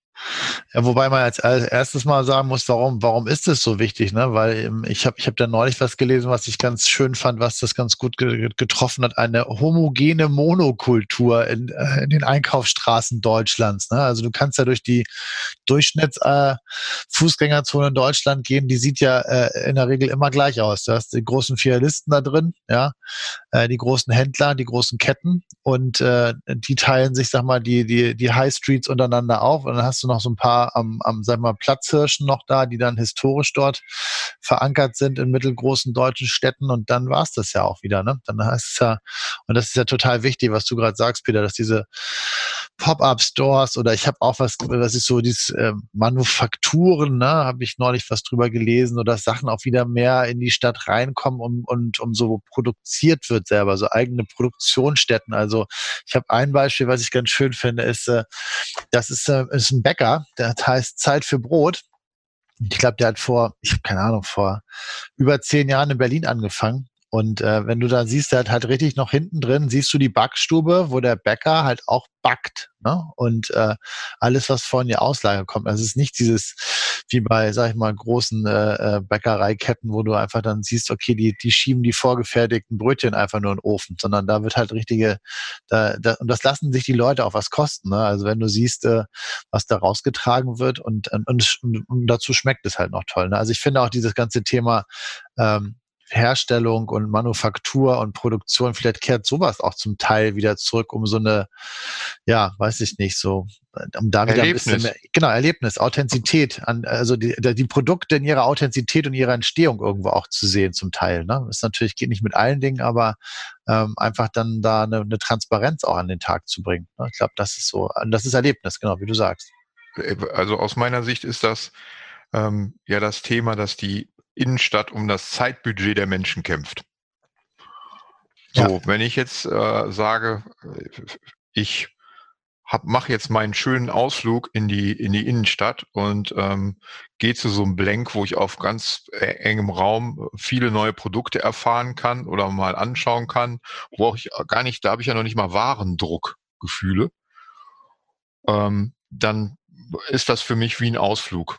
Ja, 0.74 0.84
wobei 0.84 1.08
man 1.08 1.22
als, 1.22 1.40
als 1.40 1.64
erstes 1.64 2.04
mal 2.04 2.24
sagen 2.24 2.48
muss, 2.48 2.68
warum, 2.68 3.02
warum 3.02 3.26
ist 3.26 3.48
das 3.48 3.62
so 3.62 3.78
wichtig? 3.78 4.12
Ne? 4.12 4.32
Weil 4.32 4.58
ähm, 4.58 4.84
ich 4.88 5.06
habe 5.06 5.16
ich 5.18 5.26
hab 5.26 5.36
da 5.36 5.46
neulich 5.46 5.80
was 5.80 5.96
gelesen, 5.96 6.30
was 6.30 6.48
ich 6.48 6.58
ganz 6.58 6.88
schön 6.88 7.14
fand, 7.14 7.40
was 7.40 7.58
das 7.58 7.74
ganz 7.74 7.96
gut 7.98 8.16
getroffen 8.16 9.04
hat. 9.04 9.18
Eine 9.18 9.44
homogene 9.44 10.28
Monokultur 10.28 11.46
in, 11.46 11.68
äh, 11.68 12.04
in 12.04 12.10
den 12.10 12.24
Einkaufsstraßen 12.24 13.20
Deutschlands. 13.20 13.90
Ne? 13.90 14.00
Also 14.00 14.22
du 14.22 14.30
kannst 14.30 14.58
ja 14.58 14.64
durch 14.64 14.82
die 14.82 15.04
Durchschnittsfußgängerzone 15.66 17.86
äh, 17.86 17.88
in 17.88 17.94
Deutschland 17.94 18.46
gehen, 18.46 18.68
die 18.68 18.76
sieht 18.76 19.00
ja 19.00 19.20
äh, 19.20 19.68
in 19.68 19.76
der 19.76 19.88
Regel 19.88 20.08
immer 20.08 20.30
gleich 20.30 20.60
aus. 20.60 20.84
Du 20.84 20.92
hast 20.92 21.12
die 21.12 21.24
großen 21.24 21.56
Filialisten 21.56 22.10
da 22.10 22.20
drin, 22.20 22.54
ja, 22.68 22.92
äh, 23.52 23.68
die 23.68 23.76
großen 23.76 24.12
Händler, 24.12 24.54
die 24.54 24.64
großen 24.64 24.98
Ketten 24.98 25.44
und 25.62 26.00
äh, 26.00 26.34
die 26.46 26.74
teilen 26.74 27.14
sich, 27.14 27.28
sag 27.28 27.44
mal, 27.44 27.60
die, 27.60 27.86
die, 27.86 28.16
die 28.16 28.32
High 28.32 28.52
Streets 28.52 28.88
untereinander 28.88 29.42
auf 29.42 29.64
und 29.64 29.76
dann 29.76 29.84
hast 29.84 30.02
du 30.02 30.08
noch 30.08 30.20
so 30.20 30.30
ein 30.30 30.36
paar 30.36 30.74
am, 30.74 30.98
am 31.02 31.22
sag 31.22 31.38
mal, 31.38 31.54
Platzhirschen 31.54 32.26
noch 32.26 32.40
da, 32.46 32.66
die 32.66 32.78
dann 32.78 32.96
historisch 32.96 33.52
dort 33.52 33.82
verankert 34.40 34.96
sind 34.96 35.18
in 35.18 35.30
mittelgroßen 35.30 35.92
deutschen 35.92 36.26
Städten 36.26 36.70
und 36.70 36.90
dann 36.90 37.08
war 37.08 37.22
es 37.22 37.32
das 37.32 37.52
ja 37.52 37.62
auch 37.62 37.82
wieder. 37.82 38.02
Ne? 38.02 38.18
Dann 38.24 38.44
heißt 38.44 38.70
es 38.72 38.78
ja, 38.80 38.98
und 39.46 39.54
das 39.54 39.66
ist 39.66 39.76
ja 39.76 39.84
total 39.84 40.22
wichtig, 40.22 40.50
was 40.50 40.64
du 40.64 40.74
gerade 40.74 40.96
sagst, 40.96 41.24
Peter, 41.24 41.42
dass 41.42 41.52
diese 41.52 41.84
Pop-up-Stores 42.82 43.76
oder 43.76 43.94
ich 43.94 44.08
habe 44.08 44.16
auch 44.18 44.40
was, 44.40 44.56
was 44.58 44.96
ist 44.96 45.06
so 45.06 45.20
dieses 45.20 45.50
äh, 45.50 45.72
Manufakturen, 45.92 47.16
ne, 47.16 47.26
habe 47.26 47.62
ich 47.62 47.78
neulich 47.78 48.10
was 48.10 48.24
drüber 48.24 48.50
gelesen 48.50 48.98
oder 48.98 49.16
Sachen 49.18 49.48
auch 49.48 49.64
wieder 49.64 49.84
mehr 49.84 50.24
in 50.24 50.40
die 50.40 50.50
Stadt 50.50 50.88
reinkommen 50.88 51.40
um, 51.40 51.62
und 51.64 52.00
um 52.00 52.12
so 52.12 52.40
produziert 52.50 53.30
wird 53.30 53.46
selber, 53.46 53.76
so 53.76 53.88
eigene 53.88 54.24
Produktionsstätten. 54.24 55.32
Also 55.32 55.66
ich 56.08 56.16
habe 56.16 56.24
ein 56.28 56.50
Beispiel, 56.50 56.88
was 56.88 57.02
ich 57.02 57.12
ganz 57.12 57.28
schön 57.28 57.52
finde, 57.52 57.84
ist, 57.84 58.08
äh, 58.08 58.24
das 58.90 59.10
ist, 59.10 59.28
äh, 59.28 59.44
ist 59.52 59.70
ein 59.70 59.84
Bäcker, 59.84 60.26
der 60.36 60.52
heißt 60.60 60.98
Zeit 60.98 61.24
für 61.24 61.38
Brot. 61.38 61.82
Ich 62.58 62.78
glaube, 62.78 62.96
der 62.98 63.08
hat 63.08 63.20
vor, 63.20 63.54
ich 63.60 63.70
habe 63.70 63.82
keine 63.82 64.00
Ahnung, 64.00 64.24
vor 64.24 64.62
über 65.16 65.40
zehn 65.40 65.68
Jahren 65.68 65.90
in 65.90 65.98
Berlin 65.98 66.26
angefangen 66.26 66.88
und 67.14 67.42
äh, 67.42 67.66
wenn 67.66 67.78
du 67.78 67.88
da 67.88 68.06
siehst, 68.06 68.32
der 68.32 68.38
hat 68.38 68.50
halt 68.50 68.68
richtig 68.68 68.96
noch 68.96 69.10
hinten 69.10 69.42
drin, 69.42 69.68
siehst 69.68 69.92
du 69.92 69.98
die 69.98 70.08
Backstube, 70.08 70.86
wo 70.88 70.98
der 71.00 71.14
Bäcker 71.14 71.62
halt 71.62 71.82
auch 71.86 72.06
backt. 72.22 72.70
Ne? 72.80 73.04
Und 73.16 73.50
äh, 73.50 73.74
alles, 74.18 74.48
was 74.48 74.62
von 74.62 74.88
die 74.88 74.96
Auslage 74.96 75.44
kommt. 75.44 75.66
Also 75.66 75.82
es 75.82 75.88
ist 75.88 75.96
nicht 75.98 76.18
dieses, 76.18 77.04
wie 77.10 77.20
bei, 77.20 77.52
sag 77.52 77.68
ich 77.68 77.76
mal, 77.76 77.94
großen 77.94 78.46
äh, 78.46 78.96
äh, 78.96 79.00
Bäckereiketten, 79.02 79.92
wo 79.92 80.02
du 80.02 80.14
einfach 80.14 80.40
dann 80.40 80.62
siehst, 80.62 80.90
okay, 80.90 81.14
die, 81.14 81.36
die 81.36 81.52
schieben 81.52 81.82
die 81.82 81.92
vorgefertigten 81.92 82.78
Brötchen 82.78 83.12
einfach 83.12 83.40
nur 83.40 83.52
in 83.52 83.58
den 83.58 83.70
Ofen, 83.70 83.96
sondern 84.00 84.26
da 84.26 84.42
wird 84.42 84.56
halt 84.56 84.72
richtige, 84.72 85.18
da, 85.68 85.98
da, 86.00 86.14
und 86.14 86.28
das 86.28 86.42
lassen 86.44 86.72
sich 86.72 86.84
die 86.84 86.94
Leute 86.94 87.26
auch 87.26 87.34
was 87.34 87.50
kosten. 87.50 87.90
Ne? 87.90 87.98
Also 87.98 88.24
wenn 88.24 88.40
du 88.40 88.48
siehst, 88.48 88.86
äh, 88.86 89.04
was 89.50 89.66
da 89.66 89.76
rausgetragen 89.76 90.58
wird 90.58 90.78
und, 90.78 91.08
und, 91.12 91.58
und, 91.60 91.88
und 91.90 92.06
dazu 92.06 92.32
schmeckt 92.32 92.64
es 92.64 92.78
halt 92.78 92.90
noch 92.90 93.04
toll. 93.06 93.28
Ne? 93.28 93.36
Also 93.36 93.52
ich 93.52 93.60
finde 93.60 93.82
auch 93.82 93.90
dieses 93.90 94.14
ganze 94.14 94.42
Thema 94.44 94.84
ähm, 95.36 95.76
Herstellung 96.12 96.88
und 96.88 97.10
Manufaktur 97.10 97.98
und 97.98 98.12
Produktion, 98.12 98.74
vielleicht 98.74 99.00
kehrt 99.00 99.26
sowas 99.26 99.60
auch 99.60 99.74
zum 99.74 99.96
Teil 99.98 100.36
wieder 100.36 100.56
zurück, 100.56 100.92
um 100.92 101.06
so 101.06 101.16
eine, 101.16 101.48
ja, 102.26 102.52
weiß 102.58 102.80
ich 102.80 102.98
nicht, 102.98 103.18
so, 103.18 103.46
um 103.98 104.10
da 104.10 104.26
wieder 104.26 104.38
Erlebnis. 104.38 104.66
ein 104.66 104.74
bisschen 104.74 104.82
mehr, 104.82 104.96
genau, 105.12 105.28
Erlebnis, 105.28 105.78
Authentizität, 105.78 106.62
an, 106.64 106.84
also 106.84 107.16
die, 107.16 107.34
die 107.38 107.64
Produkte 107.64 108.16
in 108.16 108.24
ihrer 108.24 108.44
Authentizität 108.44 109.06
und 109.06 109.14
ihrer 109.14 109.32
Entstehung 109.32 109.80
irgendwo 109.80 110.10
auch 110.10 110.28
zu 110.28 110.46
sehen 110.46 110.74
zum 110.74 110.92
Teil. 110.92 111.24
Ne? 111.24 111.44
Das 111.46 111.62
natürlich 111.62 111.96
geht 111.96 112.10
nicht 112.10 112.22
mit 112.22 112.34
allen 112.34 112.60
Dingen, 112.60 112.82
aber 112.82 113.14
ähm, 113.66 113.94
einfach 113.96 114.28
dann 114.28 114.60
da 114.60 114.84
eine, 114.84 115.00
eine 115.00 115.18
Transparenz 115.18 115.84
auch 115.84 115.96
an 115.96 116.08
den 116.08 116.20
Tag 116.20 116.46
zu 116.46 116.62
bringen. 116.62 116.88
Ne? 116.98 117.08
Ich 117.10 117.18
glaube, 117.18 117.32
das 117.36 117.56
ist 117.56 117.68
so, 117.68 117.88
das 118.10 118.26
ist 118.26 118.34
Erlebnis, 118.34 118.78
genau, 118.78 119.00
wie 119.00 119.06
du 119.06 119.14
sagst. 119.14 119.50
Also 120.34 120.58
aus 120.58 120.76
meiner 120.76 121.02
Sicht 121.02 121.24
ist 121.24 121.44
das 121.44 121.72
ähm, 122.32 122.74
ja 122.86 123.00
das 123.00 123.22
Thema, 123.22 123.56
dass 123.56 123.76
die 123.76 124.08
Innenstadt 124.34 124.92
um 124.92 125.08
das 125.08 125.30
Zeitbudget 125.30 125.98
der 125.98 126.06
Menschen 126.06 126.42
kämpft. 126.42 126.82
So, 128.54 128.62
ja. 128.62 128.86
wenn 128.86 129.00
ich 129.00 129.16
jetzt 129.16 129.46
äh, 129.46 129.90
sage, 129.90 130.44
ich 131.52 131.88
mache 132.82 133.12
jetzt 133.12 133.28
meinen 133.28 133.54
schönen 133.54 133.90
Ausflug 133.90 134.48
in 134.52 134.68
die, 134.68 134.92
in 134.92 135.12
die 135.12 135.26
Innenstadt 135.26 135.84
und 135.92 136.34
ähm, 136.36 136.78
gehe 137.18 137.34
zu 137.34 137.48
so 137.48 137.64
einem 137.64 137.76
Blank, 137.76 138.14
wo 138.14 138.24
ich 138.24 138.36
auf 138.36 138.56
ganz 138.56 139.04
engem 139.12 139.68
Raum 139.68 140.28
viele 140.36 140.70
neue 140.70 140.92
Produkte 140.92 141.42
erfahren 141.42 141.94
kann 141.94 142.26
oder 142.26 142.48
mal 142.50 142.74
anschauen 142.74 143.26
kann, 143.26 143.58
wo 143.96 144.14
ich 144.14 144.30
gar 144.48 144.62
nicht, 144.62 144.84
da 144.84 144.92
habe 144.92 145.02
ich 145.02 145.08
ja 145.08 145.14
noch 145.14 145.22
nicht 145.22 145.36
mal 145.36 145.52
Warendruckgefühle, 145.52 147.10
ähm, 148.48 148.94
dann 149.10 149.56
ist 150.08 150.28
das 150.28 150.40
für 150.40 150.56
mich 150.56 150.80
wie 150.80 150.90
ein 150.90 150.96
Ausflug 150.96 151.58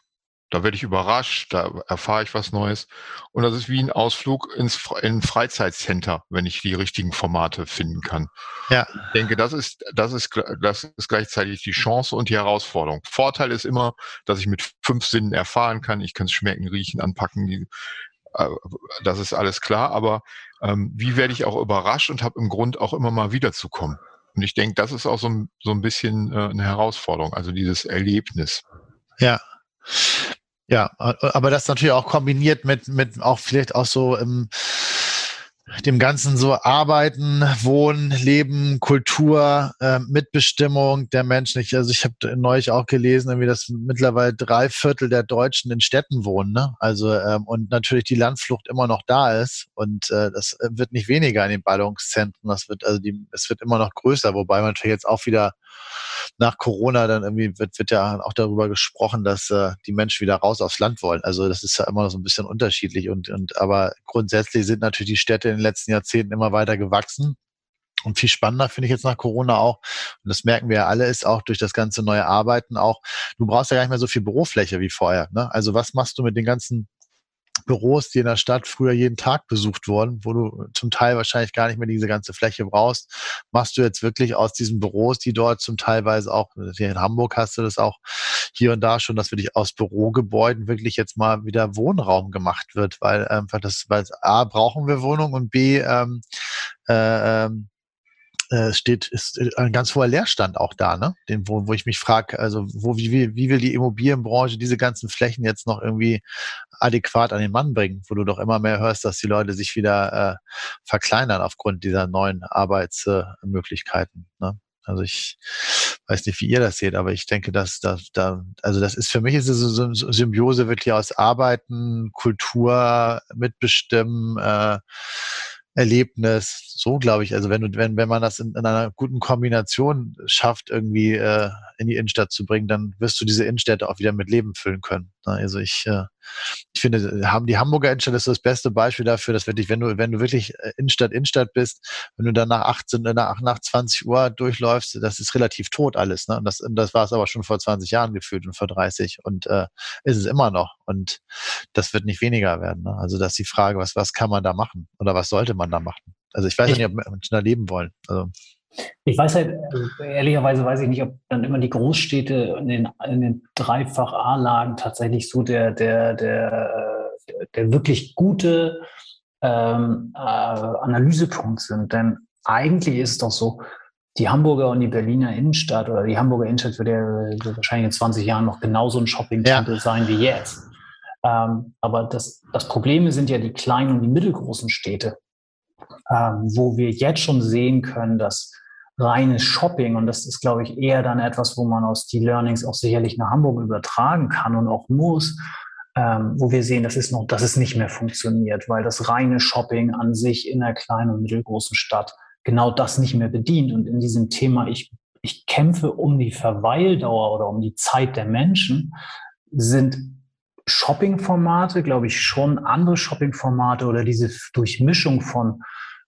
Da 0.53 0.61
werde 0.61 0.77
ich 0.77 0.83
überrascht, 0.83 1.51
da 1.51 1.81
erfahre 1.87 2.21
ich 2.21 2.35
was 2.35 2.51
Neues. 2.51 2.85
Und 3.31 3.41
das 3.41 3.55
ist 3.55 3.69
wie 3.69 3.79
ein 3.79 3.91
Ausflug 3.91 4.53
ins 4.55 4.87
in 5.01 5.17
ein 5.17 5.21
Freizeitcenter, 5.23 6.25
wenn 6.29 6.45
ich 6.45 6.61
die 6.61 6.75
richtigen 6.75 7.11
Formate 7.11 7.65
finden 7.65 8.01
kann. 8.01 8.27
Ja. 8.69 8.85
Ich 8.87 9.11
denke, 9.15 9.35
das 9.35 9.51
ist, 9.51 9.83
das 9.95 10.13
ist, 10.13 10.29
das 10.61 10.83
ist 10.83 11.07
gleichzeitig 11.07 11.63
die 11.63 11.71
Chance 11.71 12.15
und 12.15 12.29
die 12.29 12.35
Herausforderung. 12.35 13.01
Vorteil 13.09 13.51
ist 13.51 13.65
immer, 13.65 13.93
dass 14.25 14.37
ich 14.37 14.45
mit 14.45 14.73
fünf 14.83 15.07
Sinnen 15.07 15.33
erfahren 15.33 15.81
kann. 15.81 16.01
Ich 16.01 16.13
kann 16.13 16.25
es 16.25 16.33
schmecken, 16.33 16.67
riechen, 16.67 17.01
anpacken. 17.01 17.67
Äh, 18.35 18.47
das 19.03 19.17
ist 19.17 19.33
alles 19.33 19.59
klar. 19.59 19.89
Aber 19.89 20.21
ähm, 20.61 20.91
wie 20.95 21.17
werde 21.17 21.33
ich 21.33 21.45
auch 21.45 21.59
überrascht 21.59 22.11
und 22.11 22.21
habe 22.21 22.39
im 22.39 22.49
Grund 22.49 22.79
auch 22.79 22.93
immer 22.93 23.09
mal 23.09 23.31
wiederzukommen? 23.31 23.97
Und 24.35 24.43
ich 24.43 24.53
denke, 24.53 24.75
das 24.75 24.91
ist 24.91 25.07
auch 25.07 25.17
so 25.17 25.29
ein, 25.29 25.49
so 25.63 25.71
ein 25.71 25.81
bisschen 25.81 26.31
äh, 26.31 26.49
eine 26.49 26.63
Herausforderung, 26.63 27.33
also 27.33 27.51
dieses 27.51 27.85
Erlebnis. 27.85 28.61
Ja. 29.17 29.41
Ja, 30.73 30.89
aber 30.97 31.51
das 31.51 31.67
natürlich 31.67 31.91
auch 31.91 32.07
kombiniert 32.07 32.65
mit, 32.65 32.87
mit 32.87 33.21
auch 33.21 33.37
vielleicht 33.37 33.75
auch 33.75 33.85
so 33.85 34.15
im, 34.15 34.49
dem 35.85 35.99
Ganzen 35.99 36.35
so 36.35 36.55
Arbeiten, 36.59 37.43
Wohnen, 37.61 38.09
Leben, 38.09 38.79
Kultur, 38.79 39.71
äh, 39.79 39.99
Mitbestimmung 39.99 41.11
der 41.11 41.23
Menschen. 41.23 41.61
Ich, 41.61 41.75
also 41.75 41.91
ich 41.91 42.03
habe 42.03 42.35
neulich 42.37 42.71
auch 42.71 42.87
gelesen, 42.87 43.29
irgendwie, 43.29 43.45
dass 43.45 43.69
mittlerweile 43.69 44.33
drei 44.33 44.67
Viertel 44.67 45.09
der 45.09 45.21
Deutschen 45.21 45.71
in 45.71 45.79
Städten 45.79 46.25
wohnen. 46.25 46.53
Ne? 46.53 46.73
Also 46.79 47.13
ähm, 47.13 47.43
und 47.43 47.69
natürlich 47.69 48.05
die 48.05 48.15
Landflucht 48.15 48.67
immer 48.67 48.87
noch 48.87 49.03
da 49.05 49.39
ist 49.39 49.67
und 49.75 50.09
äh, 50.09 50.31
das 50.31 50.57
wird 50.71 50.91
nicht 50.91 51.07
weniger 51.07 51.45
in 51.45 51.51
den 51.51 51.61
Ballungszentren. 51.61 52.49
Das 52.49 52.67
wird 52.67 52.83
also 52.83 52.97
die, 52.97 53.27
es 53.31 53.47
wird 53.47 53.61
immer 53.61 53.77
noch 53.77 53.91
größer, 53.93 54.33
wobei 54.33 54.61
man 54.61 54.71
natürlich 54.71 54.95
jetzt 54.95 55.07
auch 55.07 55.23
wieder 55.27 55.51
nach 56.37 56.57
Corona 56.57 57.07
dann 57.07 57.23
irgendwie 57.23 57.57
wird, 57.57 57.77
wird 57.77 57.91
ja 57.91 58.19
auch 58.21 58.33
darüber 58.33 58.69
gesprochen, 58.69 59.23
dass 59.23 59.49
äh, 59.49 59.71
die 59.85 59.93
Menschen 59.93 60.21
wieder 60.21 60.35
raus 60.35 60.61
aufs 60.61 60.79
Land 60.79 61.01
wollen. 61.01 61.21
Also 61.23 61.47
das 61.47 61.63
ist 61.63 61.77
ja 61.77 61.85
immer 61.87 62.03
noch 62.03 62.09
so 62.09 62.17
ein 62.17 62.23
bisschen 62.23 62.45
unterschiedlich 62.45 63.09
und, 63.09 63.29
und 63.29 63.57
aber 63.57 63.93
grundsätzlich 64.05 64.65
sind 64.65 64.81
natürlich 64.81 65.11
die 65.11 65.17
Städte 65.17 65.49
in 65.49 65.57
den 65.57 65.63
letzten 65.63 65.91
Jahrzehnten 65.91 66.33
immer 66.33 66.51
weiter 66.51 66.77
gewachsen. 66.77 67.35
Und 68.03 68.19
viel 68.19 68.29
spannender 68.29 68.67
finde 68.67 68.87
ich 68.87 68.91
jetzt 68.91 69.05
nach 69.05 69.15
Corona 69.15 69.57
auch, 69.57 69.77
und 70.23 70.29
das 70.29 70.43
merken 70.43 70.67
wir 70.67 70.77
ja 70.77 70.87
alle, 70.87 71.05
ist 71.05 71.25
auch 71.25 71.41
durch 71.41 71.57
das 71.57 71.71
ganze 71.71 72.03
neue 72.03 72.25
Arbeiten 72.25 72.75
auch, 72.75 73.01
du 73.37 73.45
brauchst 73.45 73.71
ja 73.71 73.75
gar 73.75 73.83
nicht 73.83 73.91
mehr 73.91 73.99
so 73.99 74.07
viel 74.07 74.21
Bürofläche 74.21 74.81
wie 74.81 74.89
vorher. 74.89 75.29
Ne? 75.31 75.49
Also 75.53 75.73
was 75.73 75.93
machst 75.93 76.17
du 76.17 76.23
mit 76.23 76.35
den 76.35 76.43
ganzen 76.43 76.89
Büros, 77.65 78.09
die 78.09 78.19
in 78.19 78.25
der 78.25 78.37
Stadt 78.37 78.67
früher 78.67 78.91
jeden 78.91 79.17
Tag 79.17 79.47
besucht 79.47 79.87
wurden, 79.87 80.19
wo 80.23 80.33
du 80.33 80.65
zum 80.73 80.91
Teil 80.91 81.15
wahrscheinlich 81.15 81.53
gar 81.53 81.67
nicht 81.67 81.77
mehr 81.77 81.87
diese 81.87 82.07
ganze 82.07 82.33
Fläche 82.33 82.65
brauchst, 82.65 83.11
machst 83.51 83.77
du 83.77 83.81
jetzt 83.81 84.03
wirklich 84.03 84.35
aus 84.35 84.53
diesen 84.53 84.79
Büros, 84.79 85.19
die 85.19 85.33
dort 85.33 85.61
zum 85.61 85.77
Teilweise 85.77 86.33
auch, 86.33 86.49
hier 86.75 86.91
in 86.91 86.99
Hamburg 86.99 87.37
hast 87.37 87.57
du 87.57 87.61
das 87.61 87.77
auch 87.77 87.99
hier 88.53 88.73
und 88.73 88.81
da 88.81 88.99
schon, 88.99 89.15
dass 89.15 89.31
wirklich 89.31 89.55
aus 89.55 89.73
Bürogebäuden 89.73 90.67
wirklich 90.67 90.95
jetzt 90.95 91.17
mal 91.17 91.45
wieder 91.45 91.75
Wohnraum 91.75 92.31
gemacht 92.31 92.75
wird, 92.75 92.97
weil 93.01 93.27
einfach 93.27 93.59
das, 93.59 93.85
weil 93.87 94.03
A, 94.21 94.43
brauchen 94.43 94.87
wir 94.87 95.01
Wohnung 95.01 95.33
und 95.33 95.49
B, 95.49 95.79
ähm, 95.79 96.21
äh, 96.87 97.45
ähm, 97.45 97.69
äh, 98.53 98.71
steht, 98.71 99.07
ist 99.07 99.39
äh, 99.39 99.49
ein 99.57 99.71
ganz 99.71 99.95
hoher 99.95 100.07
Leerstand 100.07 100.57
auch 100.57 100.75
da, 100.75 100.95
ne? 100.95 101.15
Den, 101.27 101.47
wo, 101.47 101.65
wo 101.65 101.73
ich 101.73 101.87
mich 101.87 101.97
frage, 101.97 102.37
also 102.37 102.67
wo, 102.75 102.97
wie, 102.97 103.11
wie, 103.11 103.35
wie 103.35 103.49
will 103.49 103.57
die 103.57 103.73
Immobilienbranche 103.73 104.59
diese 104.59 104.77
ganzen 104.77 105.09
Flächen 105.09 105.43
jetzt 105.43 105.65
noch 105.65 105.81
irgendwie 105.81 106.21
adäquat 106.79 107.33
an 107.33 107.41
den 107.41 107.49
Mann 107.49 107.73
bringen, 107.73 108.03
wo 108.07 108.13
du 108.13 108.23
doch 108.23 108.37
immer 108.37 108.59
mehr 108.59 108.79
hörst, 108.79 109.05
dass 109.05 109.17
die 109.17 109.25
Leute 109.25 109.53
sich 109.53 109.75
wieder 109.75 110.13
äh, 110.13 110.35
verkleinern 110.85 111.41
aufgrund 111.41 111.83
dieser 111.83 112.05
neuen 112.05 112.43
Arbeitsmöglichkeiten. 112.43 114.27
Ne? 114.39 114.59
Also 114.83 115.01
ich 115.01 115.39
weiß 116.07 116.23
nicht, 116.27 116.39
wie 116.41 116.47
ihr 116.47 116.59
das 116.59 116.77
seht, 116.77 116.93
aber 116.93 117.11
ich 117.11 117.25
denke, 117.25 117.51
dass 117.51 117.79
da, 117.79 117.97
da, 118.13 118.43
also 118.61 118.79
das 118.79 118.93
ist 118.93 119.09
für 119.09 119.21
mich 119.21 119.33
ist 119.33 119.47
es 119.47 119.57
so 119.57 119.83
eine 119.83 119.95
Symbiose 119.95 120.67
wirklich 120.67 120.93
aus 120.93 121.11
Arbeiten, 121.11 122.11
Kultur, 122.11 123.19
Mitbestimmen, 123.33 124.37
äh, 124.37 124.77
Erlebnis. 125.75 126.73
So 126.77 126.99
glaube 126.99 127.23
ich. 127.23 127.33
Also 127.33 127.49
wenn 127.49 127.61
du, 127.61 127.77
wenn, 127.77 127.97
wenn 127.97 128.09
man 128.09 128.21
das 128.21 128.39
in, 128.39 128.53
in 128.55 128.65
einer 128.65 128.91
guten 128.91 129.19
Kombination 129.19 130.15
schafft, 130.25 130.69
irgendwie 130.69 131.13
äh, 131.13 131.49
in 131.77 131.87
die 131.87 131.95
Innenstadt 131.95 132.31
zu 132.31 132.45
bringen, 132.45 132.67
dann 132.67 132.93
wirst 132.99 133.19
du 133.19 133.25
diese 133.25 133.45
Innenstädte 133.45 133.89
auch 133.89 133.99
wieder 133.99 134.11
mit 134.11 134.29
Leben 134.29 134.53
füllen 134.55 134.81
können. 134.81 135.11
Also 135.23 135.59
ich, 135.59 135.85
äh, 135.87 136.03
ich 136.73 136.81
finde, 136.81 137.31
haben 137.31 137.45
die 137.45 137.57
Hamburger 137.57 137.91
Innenstadt 137.91 138.15
ist 138.15 138.27
das 138.27 138.39
beste 138.39 138.71
Beispiel 138.71 139.05
dafür, 139.05 139.33
dass 139.33 139.47
wirklich, 139.47 139.69
wenn 139.69 139.79
du, 139.79 139.97
wenn 139.97 140.11
du 140.11 140.19
wirklich 140.19 140.53
äh, 140.59 140.71
Innenstadt, 140.77 141.11
Innenstadt 141.11 141.53
bist, 141.53 141.85
wenn 142.17 142.25
du 142.25 142.33
dann 142.33 142.49
nach 142.49 142.61
18, 142.61 143.05
äh, 143.05 143.13
nach, 143.13 143.41
nach 143.41 143.59
20 143.59 144.05
Uhr 144.05 144.29
durchläufst, 144.29 144.97
das 145.01 145.19
ist 145.19 145.35
relativ 145.35 145.69
tot 145.69 145.95
alles. 145.95 146.27
Ne? 146.27 146.37
Und 146.37 146.45
das, 146.45 146.63
das 146.71 146.93
war 146.93 147.05
es 147.05 147.13
aber 147.13 147.27
schon 147.27 147.43
vor 147.43 147.59
20 147.59 147.91
Jahren 147.91 148.13
gefühlt 148.13 148.45
und 148.45 148.55
vor 148.55 148.67
30 148.67 149.19
und 149.23 149.47
äh, 149.47 149.67
ist 150.03 150.17
es 150.17 150.25
immer 150.25 150.51
noch. 150.51 150.75
Und 150.85 151.19
das 151.73 151.93
wird 151.93 152.05
nicht 152.05 152.21
weniger 152.21 152.61
werden. 152.61 152.83
Ne? 152.83 152.95
Also 152.97 153.17
das 153.17 153.33
ist 153.33 153.39
die 153.39 153.45
Frage, 153.45 153.79
was, 153.79 153.95
was 153.95 154.13
kann 154.13 154.29
man 154.29 154.43
da 154.43 154.53
machen 154.53 154.87
oder 154.99 155.13
was 155.15 155.29
sollte 155.29 155.53
man 155.53 155.71
da 155.71 155.79
machen? 155.79 156.15
Also 156.33 156.47
ich 156.47 156.57
weiß 156.57 156.71
ich, 156.71 156.77
nicht, 156.77 156.85
ob 156.85 156.93
Menschen 156.93 157.29
da 157.31 157.39
leben 157.39 157.69
wollen. 157.69 157.91
Also. 158.07 158.29
Ich 159.05 159.17
weiß 159.17 159.35
halt, 159.35 159.55
also 159.71 160.03
ehrlicherweise 160.03 160.65
weiß 160.65 160.81
ich 160.81 160.87
nicht, 160.87 161.03
ob 161.03 161.15
dann 161.29 161.43
immer 161.43 161.59
die 161.59 161.69
Großstädte 161.69 162.57
in 162.59 162.67
den, 162.67 162.89
in 163.05 163.21
den 163.21 163.43
dreifach 163.55 164.13
A-Lagen 164.13 164.77
tatsächlich 164.77 165.29
so 165.29 165.43
der, 165.43 165.71
der, 165.71 166.13
der, 166.13 167.11
der 167.55 167.71
wirklich 167.71 168.15
gute 168.15 168.81
ähm, 169.41 170.13
äh, 170.15 170.19
Analysepunkt 170.19 171.61
sind. 171.61 171.93
Denn 171.93 172.17
eigentlich 172.45 172.97
ist 172.97 173.11
es 173.11 173.17
doch 173.19 173.31
so, 173.31 173.61
die 174.17 174.29
Hamburger 174.29 174.69
und 174.69 174.79
die 174.79 174.87
Berliner 174.87 175.35
Innenstadt 175.35 175.89
oder 175.89 176.03
die 176.03 176.17
Hamburger 176.17 176.45
Innenstadt 176.45 176.77
wird 176.77 176.87
ja 176.87 177.55
wahrscheinlich 177.55 177.85
in 177.85 177.91
20 177.91 178.25
Jahren 178.25 178.45
noch 178.45 178.59
genauso 178.59 178.99
ein 178.99 179.07
Shopping-Tempel 179.07 179.75
ja. 179.75 179.79
sein 179.79 180.07
wie 180.07 180.17
jetzt. 180.17 180.67
Ähm, 181.23 181.73
aber 181.81 182.03
das, 182.03 182.43
das 182.51 182.67
Problem 182.67 183.09
sind 183.11 183.29
ja 183.29 183.37
die 183.37 183.53
kleinen 183.53 183.91
und 183.91 184.01
die 184.01 184.07
mittelgroßen 184.07 184.69
Städte, 184.69 185.17
ähm, 186.09 186.51
wo 186.55 186.77
wir 186.77 186.91
jetzt 186.91 187.21
schon 187.21 187.41
sehen 187.41 187.81
können, 187.81 188.19
dass 188.19 188.51
reines 188.97 189.43
Shopping. 189.43 189.95
Und 189.95 190.05
das 190.05 190.25
ist, 190.25 190.41
glaube 190.41 190.63
ich, 190.63 190.77
eher 190.77 191.03
dann 191.03 191.19
etwas, 191.19 191.57
wo 191.57 191.65
man 191.65 191.83
aus 191.83 192.07
die 192.07 192.19
Learnings 192.19 192.65
auch 192.65 192.73
sicherlich 192.73 193.17
nach 193.17 193.31
Hamburg 193.31 193.61
übertragen 193.61 194.29
kann 194.29 194.55
und 194.55 194.67
auch 194.67 194.87
muss, 194.89 195.37
ähm, 195.95 196.35
wo 196.37 196.51
wir 196.51 196.63
sehen, 196.63 196.83
dass 196.83 196.95
es 196.95 197.11
noch, 197.11 197.25
dass 197.27 197.41
es 197.41 197.57
nicht 197.57 197.75
mehr 197.75 197.89
funktioniert, 197.89 198.67
weil 198.67 198.83
das 198.83 199.09
reine 199.09 199.39
Shopping 199.39 199.93
an 199.93 200.13
sich 200.13 200.49
in 200.49 200.63
einer 200.63 200.73
kleinen 200.73 201.11
und 201.11 201.21
mittelgroßen 201.21 201.75
Stadt 201.75 202.15
genau 202.43 202.71
das 202.71 202.97
nicht 202.97 203.15
mehr 203.15 203.29
bedient. 203.29 203.71
Und 203.71 203.87
in 203.87 203.99
diesem 203.99 204.29
Thema, 204.29 204.67
ich, 204.67 204.91
ich 205.21 205.45
kämpfe 205.45 205.91
um 205.91 206.19
die 206.19 206.31
Verweildauer 206.31 207.35
oder 207.35 207.47
um 207.47 207.61
die 207.61 207.75
Zeit 207.75 208.15
der 208.15 208.25
Menschen, 208.25 208.93
sind 209.51 209.97
Shopping-Formate, 210.65 211.83
glaube 211.83 212.07
ich, 212.07 212.19
schon 212.19 212.57
andere 212.57 212.97
Shopping-Formate 212.97 213.85
oder 213.85 214.03
diese 214.03 214.31
Durchmischung 214.53 215.21
von 215.21 215.61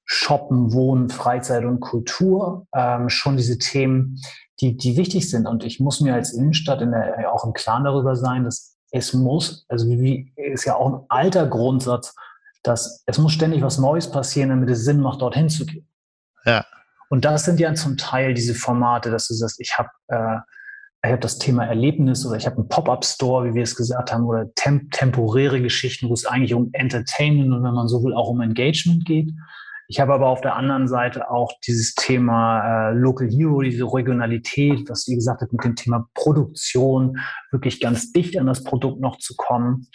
Shoppen, 0.05 0.71
Wohnen, 0.73 1.09
Freizeit 1.09 1.65
und 1.65 1.79
Kultur 1.79 2.67
ähm, 2.75 3.09
schon 3.09 3.37
diese 3.37 3.57
Themen, 3.57 4.21
die, 4.61 4.77
die 4.77 4.97
wichtig 4.97 5.29
sind. 5.29 5.47
Und 5.47 5.63
ich 5.63 5.79
muss 5.79 5.99
mir 5.99 6.13
als 6.13 6.33
Innenstadt 6.33 6.81
in 6.81 6.91
der, 6.91 7.33
auch 7.33 7.43
im 7.43 7.53
Klaren 7.53 7.83
darüber 7.83 8.15
sein, 8.15 8.43
dass 8.43 8.77
es 8.91 9.13
muss, 9.13 9.65
also 9.67 9.89
wie 9.89 10.31
ist 10.35 10.65
ja 10.65 10.75
auch 10.75 10.93
ein 10.93 11.05
alter 11.09 11.47
Grundsatz, 11.47 12.15
dass 12.63 13.03
es 13.05 13.17
muss 13.17 13.33
ständig 13.33 13.61
was 13.61 13.77
Neues 13.77 14.09
passieren, 14.09 14.49
damit 14.49 14.69
es 14.69 14.85
Sinn 14.85 15.01
macht, 15.01 15.21
dorthin 15.21 15.49
zu 15.49 15.65
gehen. 15.65 15.87
Ja. 16.45 16.65
Und 17.09 17.25
das 17.25 17.43
sind 17.43 17.59
ja 17.59 17.73
zum 17.73 17.97
Teil 17.97 18.33
diese 18.33 18.55
Formate, 18.55 19.11
dass 19.11 19.27
du 19.27 19.33
sagst, 19.33 19.59
ich 19.59 19.77
habe 19.77 19.89
äh, 20.07 20.37
ich 21.05 21.11
habe 21.11 21.21
das 21.21 21.37
Thema 21.37 21.65
Erlebnis 21.65 22.25
oder 22.25 22.35
ich 22.35 22.45
habe 22.45 22.57
einen 22.57 22.67
Pop-up-Store, 22.67 23.47
wie 23.47 23.53
wir 23.53 23.63
es 23.63 23.75
gesagt 23.75 24.11
haben, 24.11 24.25
oder 24.25 24.51
temp 24.55 24.91
temporäre 24.91 25.61
Geschichten, 25.61 26.09
wo 26.09 26.13
es 26.13 26.25
eigentlich 26.25 26.53
um 26.53 26.69
Entertainment 26.73 27.53
und 27.53 27.63
wenn 27.63 27.73
man 27.73 27.87
so 27.87 28.03
will 28.03 28.13
auch 28.13 28.29
um 28.29 28.41
Engagement 28.41 29.05
geht. 29.05 29.31
Ich 29.87 29.99
habe 29.99 30.13
aber 30.13 30.27
auf 30.27 30.41
der 30.41 30.55
anderen 30.55 30.87
Seite 30.87 31.29
auch 31.29 31.51
dieses 31.65 31.93
Thema 31.95 32.89
äh, 32.89 32.93
Local 32.93 33.29
Hero, 33.29 33.61
diese 33.61 33.85
Regionalität, 33.85 34.89
was 34.89 35.07
wie 35.07 35.15
gesagt 35.15 35.41
hat, 35.41 35.51
mit 35.51 35.63
dem 35.63 35.75
Thema 35.75 36.07
Produktion 36.13 37.19
wirklich 37.51 37.79
ganz 37.79 38.11
dicht 38.11 38.37
an 38.37 38.47
das 38.47 38.63
Produkt 38.63 38.99
noch 38.99 39.17
zu 39.17 39.35
kommen. 39.35 39.87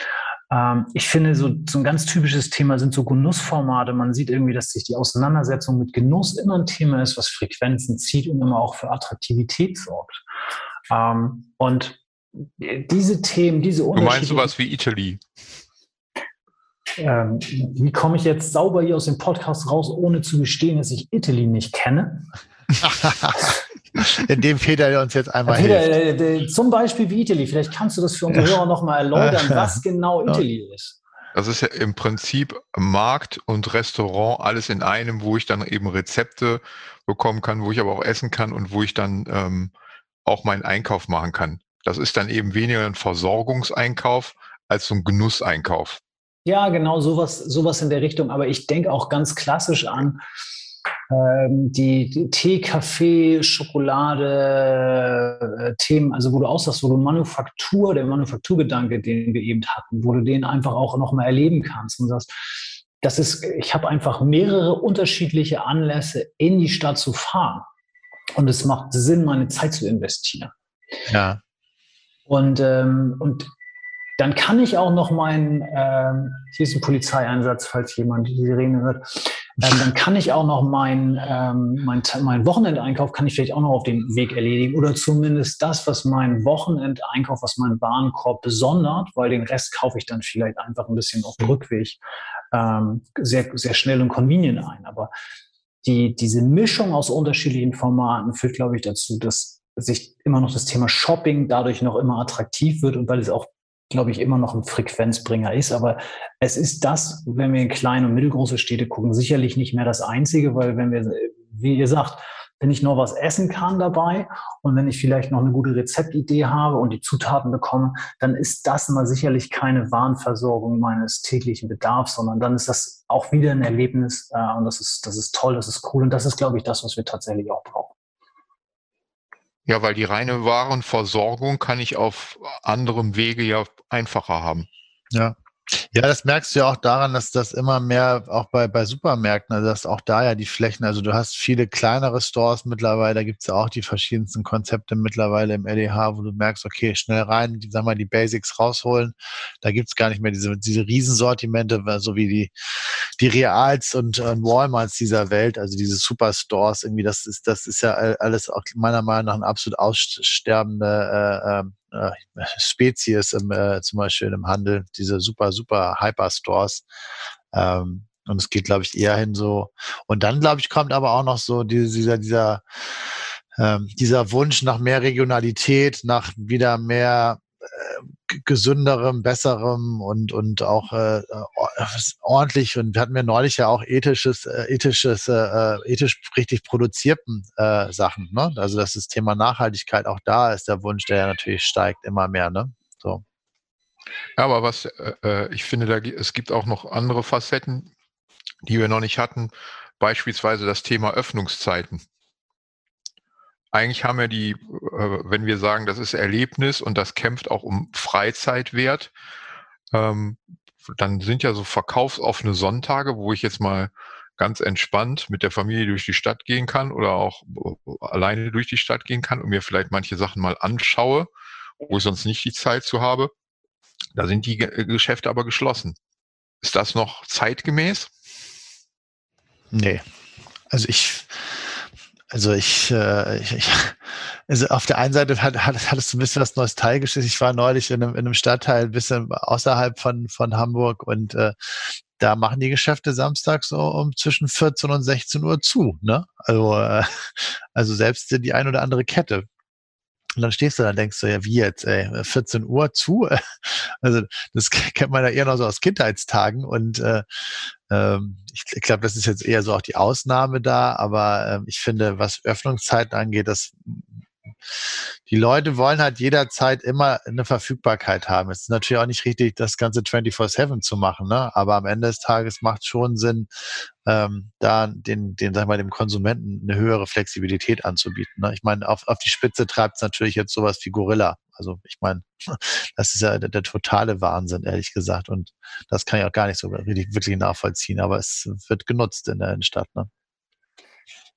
Ähm, 0.53 0.87
ich 0.95 1.09
finde, 1.09 1.35
so, 1.35 1.51
so 1.69 1.79
ein 1.79 1.85
ganz 1.85 2.07
typisches 2.07 2.51
Thema 2.51 2.79
sind 2.79 2.95
so 2.95 3.05
Genussformate. 3.05 3.93
Man 3.93 4.15
sieht 4.15 4.31
irgendwie, 4.31 4.55
dass 4.55 4.71
sich 4.71 4.85
die 4.85 4.97
Auseinandersetzung 4.97 5.79
mit 5.79 5.93
Genuss 5.93 6.39
immer 6.39 6.59
ein 6.59 6.67
Thema 6.67 7.03
ist, 7.03 7.17
was 7.17 7.29
Frequenzen 7.29 7.99
zieht 7.99 8.29
und 8.29 8.41
immer 8.41 8.61
auch 8.61 8.75
für 8.75 8.91
Attraktivität 8.91 9.79
sorgt. 9.79 10.25
Ähm, 10.91 11.53
und 11.59 11.99
diese 12.33 13.23
Themen, 13.23 13.61
diese 13.61 13.85
Unterschiede. 13.85 14.11
Du 14.11 14.15
meinst 14.15 14.29
sowas 14.29 14.59
wie 14.59 14.73
Italy? 14.73 15.19
Ähm, 17.01 17.39
wie 17.41 17.93
komme 17.93 18.17
ich 18.17 18.25
jetzt 18.25 18.53
sauber 18.53 18.83
hier 18.83 18.97
aus 18.97 19.07
dem 19.07 19.19
Podcast 19.19 19.71
raus, 19.71 19.91
ohne 19.91 20.21
zu 20.21 20.39
gestehen, 20.39 20.79
dass 20.79 20.91
ich 20.91 21.09
Italy 21.11 21.47
nicht 21.47 21.73
kenne? 21.73 22.27
Indem 24.29 24.59
Peter 24.59 25.03
uns 25.03 25.15
jetzt 25.15 25.35
einmal 25.35 25.61
Peter, 25.61 25.81
hilft. 25.81 26.21
Äh, 26.21 26.47
zum 26.47 26.71
Beispiel 26.71 27.11
wie 27.11 27.23
Italy. 27.23 27.47
Vielleicht 27.47 27.73
kannst 27.73 27.97
du 27.99 28.03
das 28.03 28.17
für 28.17 28.27
unsere 28.27 28.47
Hörer 28.47 28.67
nochmal 28.67 28.99
erläutern, 28.99 29.47
was 29.51 29.83
genau 29.83 30.23
Italy 30.23 30.71
ist. 30.75 31.03
Das 31.35 31.47
ist 31.47 31.61
ja 31.61 31.69
im 31.69 31.95
Prinzip 31.95 32.55
Markt 32.77 33.41
und 33.47 33.73
Restaurant 33.73 34.41
alles 34.41 34.69
in 34.69 34.83
einem, 34.83 35.23
wo 35.23 35.37
ich 35.37 35.47
dann 35.47 35.65
eben 35.65 35.87
Rezepte 35.87 36.61
bekommen 37.07 37.41
kann, 37.41 37.63
wo 37.63 37.71
ich 37.71 37.81
aber 37.81 37.93
auch 37.93 38.03
essen 38.03 38.31
kann 38.31 38.53
und 38.53 38.73
wo 38.73 38.83
ich 38.83 38.95
dann 38.95 39.25
ähm, 39.29 39.71
auch 40.25 40.45
meinen 40.45 40.63
Einkauf 40.63 41.09
machen 41.09 41.33
kann. 41.33 41.61
Das 41.85 41.99
ist 41.99 42.17
dann 42.17 42.29
eben 42.29 42.55
weniger 42.55 42.85
ein 42.85 42.95
Versorgungseinkauf, 42.95 44.35
als 44.69 44.87
so 44.87 44.95
ein 44.95 45.05
Genusseinkauf. 45.05 46.01
Ja, 46.45 46.69
genau, 46.71 47.01
sowas, 47.01 47.39
sowas 47.39 47.83
in 47.83 47.91
der 47.91 48.03
Richtung. 48.03 48.31
Aber 48.31 48.49
ich 48.49 48.67
denke 48.67 48.93
auch 48.93 49.09
ganz 49.09 49.35
klassisch 49.35 49.87
an 49.87 50.21
ähm, 51.11 51.73
die, 51.73 52.09
die, 52.09 52.31
Tee, 52.31 52.61
Kaffee, 52.61 53.43
Schokolade, 53.43 55.39
äh, 55.59 55.75
Themen, 55.77 56.15
also 56.15 56.33
wo 56.33 56.39
du 56.39 56.47
aussagst, 56.47 56.83
wo 56.83 56.89
du 56.89 56.97
Manufaktur, 56.97 57.95
der 57.95 58.07
Manufakturgedanke, 58.07 59.01
den 59.01 59.35
wir 59.35 59.43
eben 59.43 59.67
hatten, 59.67 60.05
wo 60.05 60.13
du 60.13 60.21
den 60.23 60.45
einfach 60.45 60.73
auch 60.73 60.97
nochmal 60.97 61.27
erleben 61.27 61.63
kannst 61.63 62.01
und 62.01 62.09
sagst, 62.09 62.33
das 63.03 63.19
ist, 63.19 63.45
ich 63.45 63.75
habe 63.75 63.89
einfach 63.89 64.21
mehrere 64.21 64.75
unterschiedliche 64.75 65.65
Anlässe, 65.65 66.29
in 66.39 66.61
die 66.61 66.69
Stadt 66.69 66.99
zu 66.99 67.13
fahren. 67.13 67.63
Und 68.37 68.49
es 68.49 68.65
macht 68.65 68.93
Sinn, 68.93 69.25
meine 69.25 69.49
Zeit 69.49 69.75
zu 69.75 69.89
investieren. 69.89 70.51
Ja. 71.11 71.41
Und, 72.25 72.61
ähm, 72.61 73.17
und 73.19 73.51
dann 74.21 74.35
kann 74.35 74.61
ich 74.61 74.77
auch 74.77 74.93
noch 74.93 75.11
meinen, 75.11 75.63
ähm, 75.75 76.33
hier 76.55 76.65
ist 76.65 76.75
ein 76.75 76.83
Polizeieinsatz, 76.83 77.67
falls 77.67 77.97
jemand 77.97 78.29
die 78.29 78.37
Sirene 78.37 78.83
hört, 78.83 78.97
ähm, 79.63 79.79
dann 79.79 79.95
kann 79.95 80.15
ich 80.15 80.33
auch 80.33 80.45
noch 80.45 80.63
meinen 80.63 81.19
ähm, 81.27 81.81
mein, 81.85 82.03
mein 82.23 82.45
Wochenendeinkauf 82.45 83.13
kann 83.13 83.27
ich 83.27 83.35
vielleicht 83.35 83.55
auch 83.55 83.61
noch 83.61 83.71
auf 83.71 83.85
dem 83.85 84.15
Weg 84.15 84.33
erledigen 84.33 84.77
oder 84.77 84.95
zumindest 84.95 85.63
das, 85.63 85.87
was 85.87 86.05
mein 86.05 86.45
Wochenendeinkauf, 86.45 87.43
was 87.43 87.57
mein 87.57 87.81
Warenkorb 87.81 88.43
besondert, 88.43 89.09
weil 89.15 89.31
den 89.31 89.43
Rest 89.43 89.73
kaufe 89.73 89.97
ich 89.97 90.05
dann 90.05 90.21
vielleicht 90.21 90.59
einfach 90.59 90.89
ein 90.89 90.95
bisschen 90.95 91.25
auf 91.25 91.37
dem 91.37 91.49
Rückweg 91.49 91.99
ähm, 92.53 93.03
sehr, 93.19 93.47
sehr 93.55 93.75
schnell 93.75 94.03
und 94.03 94.09
convenient 94.09 94.59
ein. 94.59 94.85
Aber 94.85 95.11
die, 95.87 96.15
diese 96.15 96.43
Mischung 96.43 96.93
aus 96.93 97.09
unterschiedlichen 97.09 97.73
Formaten 97.73 98.35
führt, 98.35 98.57
glaube 98.57 98.77
ich, 98.77 98.83
dazu, 98.83 99.19
dass 99.19 99.63
sich 99.77 100.17
immer 100.25 100.41
noch 100.41 100.53
das 100.53 100.67
Thema 100.67 100.89
Shopping 100.89 101.49
dadurch 101.49 101.81
noch 101.81 101.97
immer 101.97 102.21
attraktiv 102.21 102.83
wird 102.83 102.97
und 102.97 103.09
weil 103.09 103.19
es 103.19 103.31
auch, 103.31 103.47
glaube 103.91 104.11
ich, 104.13 104.21
immer 104.21 104.39
noch 104.39 104.55
ein 104.55 104.65
Frequenzbringer 104.65 105.53
ist. 105.53 105.73
Aber 105.73 105.99
es 106.39 106.57
ist 106.57 106.85
das, 106.85 107.25
wenn 107.27 107.53
wir 107.53 107.61
in 107.61 107.69
kleine 107.69 108.07
und 108.07 108.15
mittelgroße 108.15 108.57
Städte 108.57 108.89
gucken, 108.89 109.13
sicherlich 109.13 109.57
nicht 109.57 109.75
mehr 109.75 109.85
das 109.85 110.01
Einzige, 110.01 110.55
weil 110.55 110.77
wenn 110.77 110.93
wir, 110.93 111.11
wie 111.53 111.77
ihr 111.77 111.89
sagt, 111.89 112.19
wenn 112.61 112.71
ich 112.71 112.83
noch 112.83 112.99
was 112.99 113.13
essen 113.13 113.49
kann 113.49 113.79
dabei 113.79 114.29
und 114.61 114.77
wenn 114.77 114.87
ich 114.87 115.01
vielleicht 115.01 115.33
noch 115.33 115.41
eine 115.41 115.51
gute 115.51 115.75
Rezeptidee 115.75 116.45
habe 116.45 116.77
und 116.77 116.91
die 116.91 117.01
Zutaten 117.01 117.51
bekomme, 117.51 117.95
dann 118.19 118.35
ist 118.35 118.67
das 118.67 118.91
mal 118.91 119.07
sicherlich 119.07 119.51
keine 119.51 119.91
Warenversorgung 119.91 120.79
meines 120.79 121.23
täglichen 121.23 121.71
Bedarfs, 121.71 122.17
sondern 122.17 122.39
dann 122.39 122.55
ist 122.55 122.69
das 122.69 123.05
auch 123.09 123.33
wieder 123.33 123.51
ein 123.51 123.63
Erlebnis 123.63 124.31
äh, 124.35 124.59
und 124.59 124.67
das 124.67 124.81
ist, 124.81 125.07
das 125.07 125.17
ist 125.17 125.35
toll, 125.35 125.55
das 125.55 125.69
ist 125.69 125.89
cool 125.93 126.03
und 126.03 126.11
das 126.11 126.27
ist, 126.27 126.37
glaube 126.37 126.59
ich, 126.59 126.63
das, 126.63 126.85
was 126.85 126.99
wir 126.99 127.05
tatsächlich 127.05 127.51
auch 127.51 127.65
brauchen. 127.65 127.80
Ja, 129.71 129.83
weil 129.83 129.95
die 129.95 130.03
reine 130.03 130.45
Warenversorgung 130.45 131.61
kann 131.61 131.79
ich 131.79 131.97
auf 131.97 132.41
anderem 132.65 133.15
Wege 133.15 133.45
ja 133.45 133.63
einfacher 133.89 134.43
haben. 134.43 134.67
Ja, 135.13 135.37
ja, 135.93 136.03
das 136.03 136.25
merkst 136.25 136.55
du 136.55 136.61
ja 136.61 136.67
auch 136.71 136.77
daran, 136.77 137.13
dass 137.13 137.31
das 137.31 137.53
immer 137.53 137.81
mehr 137.81 138.25
auch 138.29 138.51
bei, 138.51 138.69
bei 138.69 138.85
Supermärkten, 138.85 139.55
also 139.55 139.69
dass 139.69 139.87
auch 139.87 140.01
da 140.01 140.25
ja 140.25 140.35
die 140.35 140.47
Flächen, 140.47 140.85
also 140.85 141.01
du 141.01 141.13
hast 141.13 141.37
viele 141.37 141.67
kleinere 141.67 142.21
Stores 142.21 142.65
mittlerweile, 142.65 143.15
da 143.15 143.23
gibt 143.25 143.41
es 143.41 143.47
ja 143.49 143.55
auch 143.55 143.69
die 143.69 143.83
verschiedensten 143.83 144.43
Konzepte 144.43 144.97
mittlerweile 144.97 145.55
im 145.55 145.67
LEH, 145.67 146.17
wo 146.17 146.23
du 146.23 146.33
merkst, 146.33 146.65
okay, 146.65 146.95
schnell 146.95 147.23
rein, 147.23 147.59
die, 147.59 147.71
sag 147.71 147.85
mal, 147.85 147.95
die 147.95 148.05
Basics 148.05 148.59
rausholen. 148.59 149.13
Da 149.61 149.73
gibt 149.73 149.89
es 149.89 149.95
gar 149.95 150.09
nicht 150.11 150.21
mehr 150.21 150.33
diese, 150.33 150.57
diese 150.57 150.87
Riesensortimente, 150.87 151.83
so 151.99 152.15
wie 152.15 152.29
die, 152.29 152.53
die 153.21 153.29
Reals 153.29 153.95
und, 153.95 154.19
und 154.19 154.43
Walmarts 154.43 154.97
dieser 154.97 155.31
Welt, 155.31 155.59
also 155.59 155.77
diese 155.77 155.97
Superstores, 155.97 156.83
irgendwie, 156.83 157.03
das 157.03 157.27
ist, 157.27 157.47
das 157.47 157.67
ist 157.67 157.83
ja 157.83 157.95
alles 157.95 158.49
auch 158.49 158.63
meiner 158.75 159.03
Meinung 159.03 159.27
nach 159.27 159.35
ein 159.35 159.43
absolut 159.43 159.79
aussterbende 159.79 160.87
äh, 161.45 161.61
ähm, 161.61 161.75
äh, 161.93 162.11
Spezies 162.59 163.33
im, 163.33 163.51
äh, 163.51 163.81
zum 163.83 163.99
Beispiel 163.99 164.33
im 164.33 164.47
Handel, 164.47 164.85
diese 164.97 165.21
super, 165.21 165.53
super 165.53 165.97
Hyperstores. 166.01 166.85
Ähm, 167.55 168.07
und 168.27 168.41
es 168.41 168.51
geht, 168.51 168.65
glaube 168.65 168.85
ich, 168.85 168.97
eher 168.97 169.17
hin 169.17 169.35
so. 169.35 169.73
Und 170.07 170.23
dann, 170.23 170.41
glaube 170.41 170.61
ich, 170.61 170.69
kommt 170.69 170.93
aber 170.93 171.13
auch 171.13 171.25
noch 171.25 171.39
so 171.39 171.65
dieser, 171.65 172.19
dieser, 172.19 172.63
ähm, 173.59 173.89
dieser 173.99 174.31
Wunsch 174.31 174.63
nach 174.63 174.79
mehr 174.79 175.03
Regionalität, 175.03 176.01
nach 176.05 176.33
wieder 176.37 176.79
mehr 176.79 177.41
gesünderem, 178.45 179.23
besserem 179.23 180.01
und, 180.01 180.33
und 180.33 180.63
auch 180.63 180.93
äh, 180.93 181.19
äh 181.19 181.23
ordentlich 182.21 182.79
und 182.79 182.95
wir 182.95 183.03
hatten 183.03 183.17
ja 183.17 183.23
neulich 183.23 183.57
ja 183.57 183.67
auch 183.67 183.83
ethisches, 183.83 184.47
äh, 184.47 184.73
ethisches, 184.73 185.29
äh, 185.29 185.33
äh, 185.33 185.79
ethisch 185.93 186.21
richtig 186.37 186.65
produzierten 186.65 187.45
äh, 187.57 187.93
Sachen. 187.93 188.29
Ne? 188.33 188.53
Also 188.57 188.79
dass 188.79 188.95
das 188.95 189.09
Thema 189.09 189.35
Nachhaltigkeit 189.35 190.07
auch 190.07 190.21
da 190.25 190.53
ist, 190.53 190.69
der 190.69 190.83
Wunsch, 190.83 191.05
der 191.07 191.17
ja 191.19 191.27
natürlich 191.27 191.65
steigt 191.65 192.05
immer 192.05 192.29
mehr. 192.29 192.51
Ne? 192.51 192.73
So. 192.99 193.25
Ja, 194.39 194.45
aber 194.45 194.63
was 194.63 194.87
äh, 195.23 195.53
ich 195.53 195.65
finde, 195.65 195.87
da, 195.87 195.99
es 195.99 196.33
gibt 196.33 196.53
auch 196.53 196.67
noch 196.67 196.91
andere 196.91 197.23
Facetten, 197.23 197.95
die 198.63 198.79
wir 198.79 198.89
noch 198.89 199.01
nicht 199.01 199.19
hatten. 199.19 199.51
Beispielsweise 199.99 200.65
das 200.67 200.83
Thema 200.83 201.13
Öffnungszeiten 201.13 202.01
eigentlich 203.71 204.05
haben 204.05 204.19
wir 204.19 204.29
die, 204.29 204.51
äh, 204.53 205.19
wenn 205.25 205.47
wir 205.47 205.59
sagen, 205.59 205.87
das 205.87 205.99
ist 205.99 206.15
Erlebnis 206.15 206.81
und 206.81 206.99
das 206.99 207.15
kämpft 207.15 207.51
auch 207.51 207.63
um 207.63 207.91
Freizeitwert, 207.93 209.13
ähm, 209.93 210.39
dann 210.97 211.21
sind 211.21 211.43
ja 211.43 211.53
so 211.53 211.65
verkaufsoffene 211.65 212.55
Sonntage, 212.55 213.17
wo 213.17 213.33
ich 213.33 213.43
jetzt 213.43 213.61
mal 213.61 213.91
ganz 214.37 214.61
entspannt 214.61 215.29
mit 215.29 215.43
der 215.43 215.51
Familie 215.51 215.87
durch 215.87 216.07
die 216.07 216.15
Stadt 216.15 216.45
gehen 216.45 216.67
kann 216.67 216.93
oder 216.93 217.13
auch 217.13 217.43
äh, 217.43 217.93
alleine 218.01 218.51
durch 218.51 218.67
die 218.67 218.79
Stadt 218.79 219.05
gehen 219.05 219.23
kann 219.23 219.41
und 219.41 219.51
mir 219.51 219.63
vielleicht 219.63 219.91
manche 219.91 220.17
Sachen 220.17 220.41
mal 220.41 220.57
anschaue, 220.59 221.27
wo 221.79 221.99
ich 221.99 222.03
sonst 222.03 222.25
nicht 222.25 222.45
die 222.45 222.53
Zeit 222.53 222.85
zu 222.85 223.01
habe. 223.01 223.31
Da 224.15 224.27
sind 224.27 224.47
die 224.47 224.57
Geschäfte 224.57 225.29
aber 225.29 225.45
geschlossen. 225.45 225.95
Ist 226.63 226.75
das 226.75 226.95
noch 226.95 227.27
zeitgemäß? 227.27 228.09
Nee. 229.71 230.01
Also 230.71 230.89
ich, 230.89 231.27
also 232.31 232.53
ich, 232.53 232.91
äh, 232.93 233.41
ich, 233.43 233.69
also 234.49 234.69
auf 234.69 234.87
der 234.87 234.99
einen 234.99 235.13
Seite 235.13 235.43
hat, 235.43 235.57
hat, 235.67 235.91
hattest 235.91 236.13
du 236.13 236.17
ein 236.17 236.21
bisschen 236.21 236.41
was 236.41 236.57
Nostalgisches. 236.57 237.25
Ich 237.25 237.41
war 237.41 237.53
neulich 237.53 237.91
in 237.91 238.03
einem, 238.03 238.15
in 238.15 238.21
einem 238.21 238.35
Stadtteil 238.35 238.85
ein 238.85 238.91
bisschen 238.93 239.29
außerhalb 239.31 239.99
von, 239.99 240.29
von 240.29 240.57
Hamburg 240.57 241.03
und 241.03 241.35
äh, 241.35 241.53
da 242.19 242.37
machen 242.37 242.61
die 242.61 242.71
Geschäfte 242.71 243.15
samstags 243.15 243.69
so 243.69 243.81
um 243.81 244.15
zwischen 244.15 244.47
14 244.47 244.91
und 244.91 245.03
16 245.03 245.43
Uhr 245.43 245.61
zu. 245.61 245.99
Ne? 246.03 246.25
Also, 246.37 246.79
äh, 246.79 247.03
also 247.75 247.95
selbst 247.95 248.31
die 248.31 248.55
ein 248.55 248.69
oder 248.69 248.83
andere 248.83 249.05
Kette. 249.05 249.45
Und 250.37 250.43
dann 250.43 250.53
stehst 250.53 250.79
du 250.79 250.85
da 250.85 250.91
und 250.91 250.97
denkst 250.97 251.21
du, 251.21 251.27
ja, 251.27 251.45
wie 251.45 251.55
jetzt, 251.55 251.85
ey, 251.85 252.09
14 252.25 252.65
Uhr 252.65 252.93
zu? 252.93 253.29
Also 254.03 254.23
das 254.55 254.71
kennt 254.95 255.11
man 255.11 255.25
ja 255.25 255.31
eher 255.31 255.45
noch 255.45 255.57
so 255.57 255.67
aus 255.67 255.81
Kindheitstagen 255.81 256.65
und 256.65 257.01
äh, 257.01 257.23
ähm, 257.91 258.39
ich, 258.53 258.63
ich 258.73 258.81
glaube, 258.81 259.03
das 259.03 259.17
ist 259.17 259.27
jetzt 259.27 259.45
eher 259.45 259.63
so 259.63 259.75
auch 259.75 259.83
die 259.83 259.97
Ausnahme 259.97 260.61
da, 260.61 260.97
aber 260.97 261.47
äh, 261.47 261.61
ich 261.67 261.81
finde, 261.81 262.19
was 262.19 262.41
Öffnungszeiten 262.45 263.19
angeht, 263.19 263.49
das 263.49 263.73
die 265.31 265.37
Leute 265.37 265.77
wollen 265.77 266.01
halt 266.01 266.19
jederzeit 266.19 266.83
immer 266.83 267.21
eine 267.27 267.45
Verfügbarkeit 267.45 268.29
haben. 268.29 268.51
Es 268.51 268.63
ist 268.63 268.71
natürlich 268.71 269.01
auch 269.01 269.07
nicht 269.07 269.25
richtig, 269.25 269.55
das 269.55 269.77
Ganze 269.77 270.01
24-7 270.01 270.81
zu 270.81 270.97
machen, 270.97 271.29
ne? 271.29 271.55
aber 271.55 271.77
am 271.77 271.87
Ende 271.87 272.09
des 272.09 272.19
Tages 272.19 272.63
macht 272.63 272.85
schon 272.85 273.17
Sinn, 273.17 273.47
ähm, 274.07 274.51
da 274.59 274.89
den, 274.89 275.37
den, 275.37 275.55
sag 275.55 275.69
mal, 275.69 275.79
dem 275.79 275.91
Konsumenten 275.91 276.69
eine 276.69 276.79
höhere 276.79 277.07
Flexibilität 277.07 277.85
anzubieten. 277.85 278.33
Ne? 278.39 278.53
Ich 278.55 278.63
meine, 278.63 278.89
auf, 278.89 279.07
auf 279.07 279.19
die 279.19 279.31
Spitze 279.31 279.67
treibt 279.67 279.97
es 279.97 280.03
natürlich 280.03 280.35
jetzt 280.35 280.53
sowas 280.53 280.79
wie 280.85 280.91
Gorilla. 280.91 281.37
Also 281.53 281.79
ich 281.85 281.99
meine, 282.01 282.23
das 282.97 283.15
ist 283.15 283.21
ja 283.21 283.39
der, 283.39 283.51
der, 283.51 283.63
totale 283.63 284.21
Wahnsinn, 284.21 284.65
ehrlich 284.65 284.95
gesagt. 284.95 285.29
Und 285.29 285.51
das 285.89 286.07
kann 286.07 286.21
ich 286.21 286.27
auch 286.27 286.33
gar 286.33 286.47
nicht 286.47 286.59
so 286.59 286.71
wirklich 286.73 287.37
nachvollziehen, 287.37 288.01
aber 288.01 288.19
es 288.19 288.49
wird 288.69 288.87
genutzt 288.87 289.29
in 289.29 289.39
der 289.39 289.51
Innenstadt. 289.51 289.89
Ne? 289.95 290.11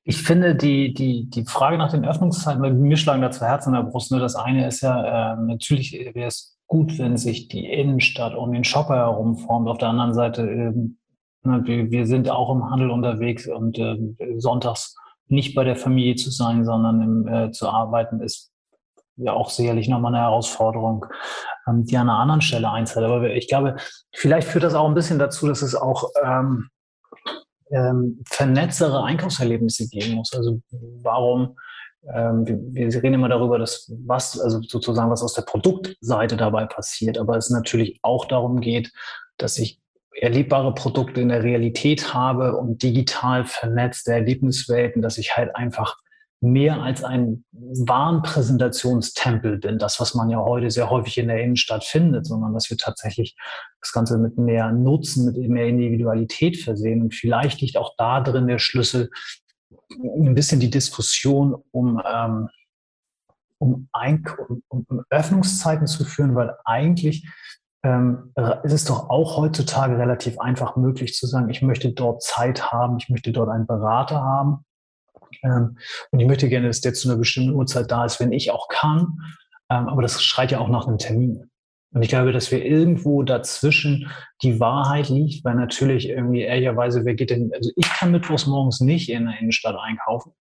Ich 0.06 0.22
finde 0.22 0.56
die, 0.56 0.94
die, 0.94 1.30
die 1.30 1.46
Frage 1.46 1.78
nach 1.78 1.92
den 1.92 2.06
Öffnungszeiten, 2.06 2.62
weil 2.62 2.74
mir 2.74 2.98
schlagen 2.98 3.22
da 3.22 3.32
zwei 3.32 3.48
Herzen 3.48 3.70
in 3.70 3.82
der 3.82 3.90
Brust. 3.90 4.12
Nur 4.12 4.20
das 4.20 4.36
eine 4.36 4.68
ist 4.68 4.82
ja, 4.82 5.34
äh, 5.34 5.38
natürlich 5.38 5.94
wäre 5.94 6.28
es 6.28 6.58
gut, 6.68 6.98
wenn 7.00 7.16
sich 7.16 7.48
die 7.48 7.66
Innenstadt 7.66 8.36
um 8.36 8.52
den 8.52 8.66
Shopper 8.66 8.98
herum 8.98 9.38
formt. 9.38 9.70
Auf 9.70 9.78
der 9.78 9.90
anderen 9.90 10.14
Seite, 10.14 10.42
äh, 10.44 10.74
wir, 11.44 11.92
wir 11.92 12.06
sind 12.06 12.30
auch 12.30 12.54
im 12.54 12.70
Handel 12.70 12.90
unterwegs 12.90 13.48
und 13.48 13.78
äh, 13.80 13.98
sonntags 14.38 14.96
nicht 15.28 15.56
bei 15.56 15.64
der 15.64 15.76
Familie 15.76 16.16
zu 16.16 16.32
sein, 16.32 16.66
sondern 16.66 17.02
im, 17.02 17.28
äh, 17.28 17.52
zu 17.52 17.70
arbeiten, 17.70 18.20
ist 18.22 18.52
ja 19.16 19.34
auch 19.34 19.50
sicherlich 19.50 19.88
nochmal 19.88 20.14
eine 20.14 20.24
Herausforderung, 20.24 21.06
ähm, 21.68 21.86
die 21.86 21.98
an 21.98 22.10
einer 22.10 22.20
anderen 22.20 22.42
Stelle 22.42 22.70
einzahlt. 22.70 23.06
Aber 23.06 23.30
ich 23.30 23.48
glaube, 23.48 23.78
vielleicht 24.14 24.48
führt 24.48 24.64
das 24.64 24.76
auch 24.76 24.88
ein 24.88 24.96
bisschen 24.96 25.20
dazu, 25.20 25.48
dass 25.48 25.62
es 25.62 25.76
auch 25.76 26.10
ähm, 26.24 26.70
ähm, 27.74 28.24
vernetztere 28.28 29.04
Einkaufserlebnisse 29.04 29.88
geben 29.90 30.14
muss. 30.14 30.34
Also 30.34 30.62
warum, 31.02 31.58
ähm, 32.14 32.46
wir, 32.46 32.92
wir, 32.94 33.04
reden 33.04 33.16
immer 33.16 33.30
darüber, 33.30 33.58
dass 33.58 33.92
was, 34.06 34.40
also 34.40 34.62
sozusagen 34.62 35.10
was 35.10 35.24
aus 35.24 35.34
der 35.34 35.42
Produktseite 35.44 36.38
dabei 36.38 36.66
passiert, 36.66 37.18
aber 37.18 37.38
es 37.38 37.50
natürlich 37.50 38.00
auch 38.02 38.26
darum 38.26 38.62
geht, 38.62 38.92
dass 39.38 39.58
ich 39.58 39.80
erlebbare 40.16 40.74
Produkte 40.74 41.22
in 41.22 41.30
der 41.30 41.44
Realität 41.44 42.14
habe 42.14 42.56
und 42.56 42.84
digital 42.84 43.46
vernetzte 43.46 44.14
Erlebniswelten, 44.14 45.02
dass 45.02 45.18
ich 45.18 45.36
halt 45.36 45.56
einfach 45.56 45.98
mehr 46.44 46.82
als 46.82 47.04
ein 47.06 47.46
Warenpräsentationstempel 47.54 49.60
bin, 49.60 49.80
das, 49.80 50.02
was 50.02 50.14
man 50.14 50.30
ja 50.30 50.40
heute 50.40 50.70
sehr 50.70 50.90
häufig 50.90 51.18
in 51.18 51.30
der 51.30 51.42
Innenstadt 51.42 51.86
findet, 51.86 52.26
sondern 52.26 52.54
dass 52.54 52.70
wir 52.70 52.78
tatsächlich 52.78 53.38
das 53.80 53.94
Ganze 53.94 54.18
mit 54.18 54.38
mehr 54.38 54.74
Nutzen, 54.74 55.26
mit 55.26 55.38
mehr 55.50 55.68
Individualität 55.68 56.58
versehen. 56.58 57.02
Und 57.02 57.16
vielleicht 57.16 57.62
liegt 57.62 57.78
auch 57.78 57.94
da 57.98 58.20
drin 58.20 58.48
der 58.48 58.60
Schlüssel, 58.60 59.10
ein 59.90 60.36
bisschen 60.36 60.60
die 60.60 60.70
Diskussion 60.70 61.56
um, 61.72 62.02
ähm, 62.06 62.50
um, 63.60 63.88
Ein 63.94 64.26
um, 64.68 64.86
Öffnungszeiten 65.10 65.88
zu 65.88 66.04
führen, 66.04 66.36
weil 66.36 66.54
eigentlich 66.66 67.26
ähm, 67.86 68.34
ist 68.64 68.74
es 68.74 68.84
doch 68.84 69.10
auch 69.10 69.38
heutzutage 69.38 69.98
relativ 69.98 70.38
einfach 70.40 70.76
möglich 70.76 71.14
zu 71.14 71.26
sagen, 71.26 71.50
ich 71.50 71.62
möchte 71.62 71.94
dort 71.94 72.22
Zeit 72.22 72.74
haben, 72.74 72.98
ich 72.98 73.08
möchte 73.08 73.32
dort 73.32 73.48
einen 73.48 73.66
Berater 73.66 74.22
haben 74.22 74.66
und 75.42 76.20
ich 76.20 76.28
möchte 76.28 76.50
gerne, 76.50 76.68
dass 76.68 76.82
der 76.82 76.94
zu 76.94 77.10
einer 77.10 77.18
bestimmten 77.18 77.54
Uhrzeit 77.54 77.92
da 77.92 78.06
ist, 78.06 78.20
wenn 78.20 78.32
ich 78.32 78.52
auch 78.52 78.68
kann. 78.68 79.20
Ähm, 79.70 79.88
aber 79.88 80.02
das 80.02 80.24
schreit 80.24 80.52
ja 80.52 80.60
auch 80.60 80.70
nach 80.70 80.88
einem 80.88 80.98
Termin. 80.98 81.50
Und 81.94 82.02
ich 82.02 82.10
glaube, 82.10 82.32
dass 82.32 82.52
wir 82.52 82.66
irgendwo 82.66 83.22
dazwischen 83.22 84.10
die 84.42 84.60
Wahrheit 84.60 85.10
liegt, 85.10 85.46
weil 85.46 85.56
natürlich 85.56 86.10
irgendwie 86.10 86.42
ehrlicherweise, 86.42 87.06
wer 87.06 87.14
geht 87.14 87.30
denn, 87.30 87.52
also 87.54 87.72
ich 87.76 87.88
kann 87.88 88.12
mittwochs 88.12 88.48
morgens 88.48 88.82
nicht 88.82 89.10
in 89.10 89.26
der 89.26 89.40
Innenstadt 89.40 89.76
einkaufen, 89.80 90.34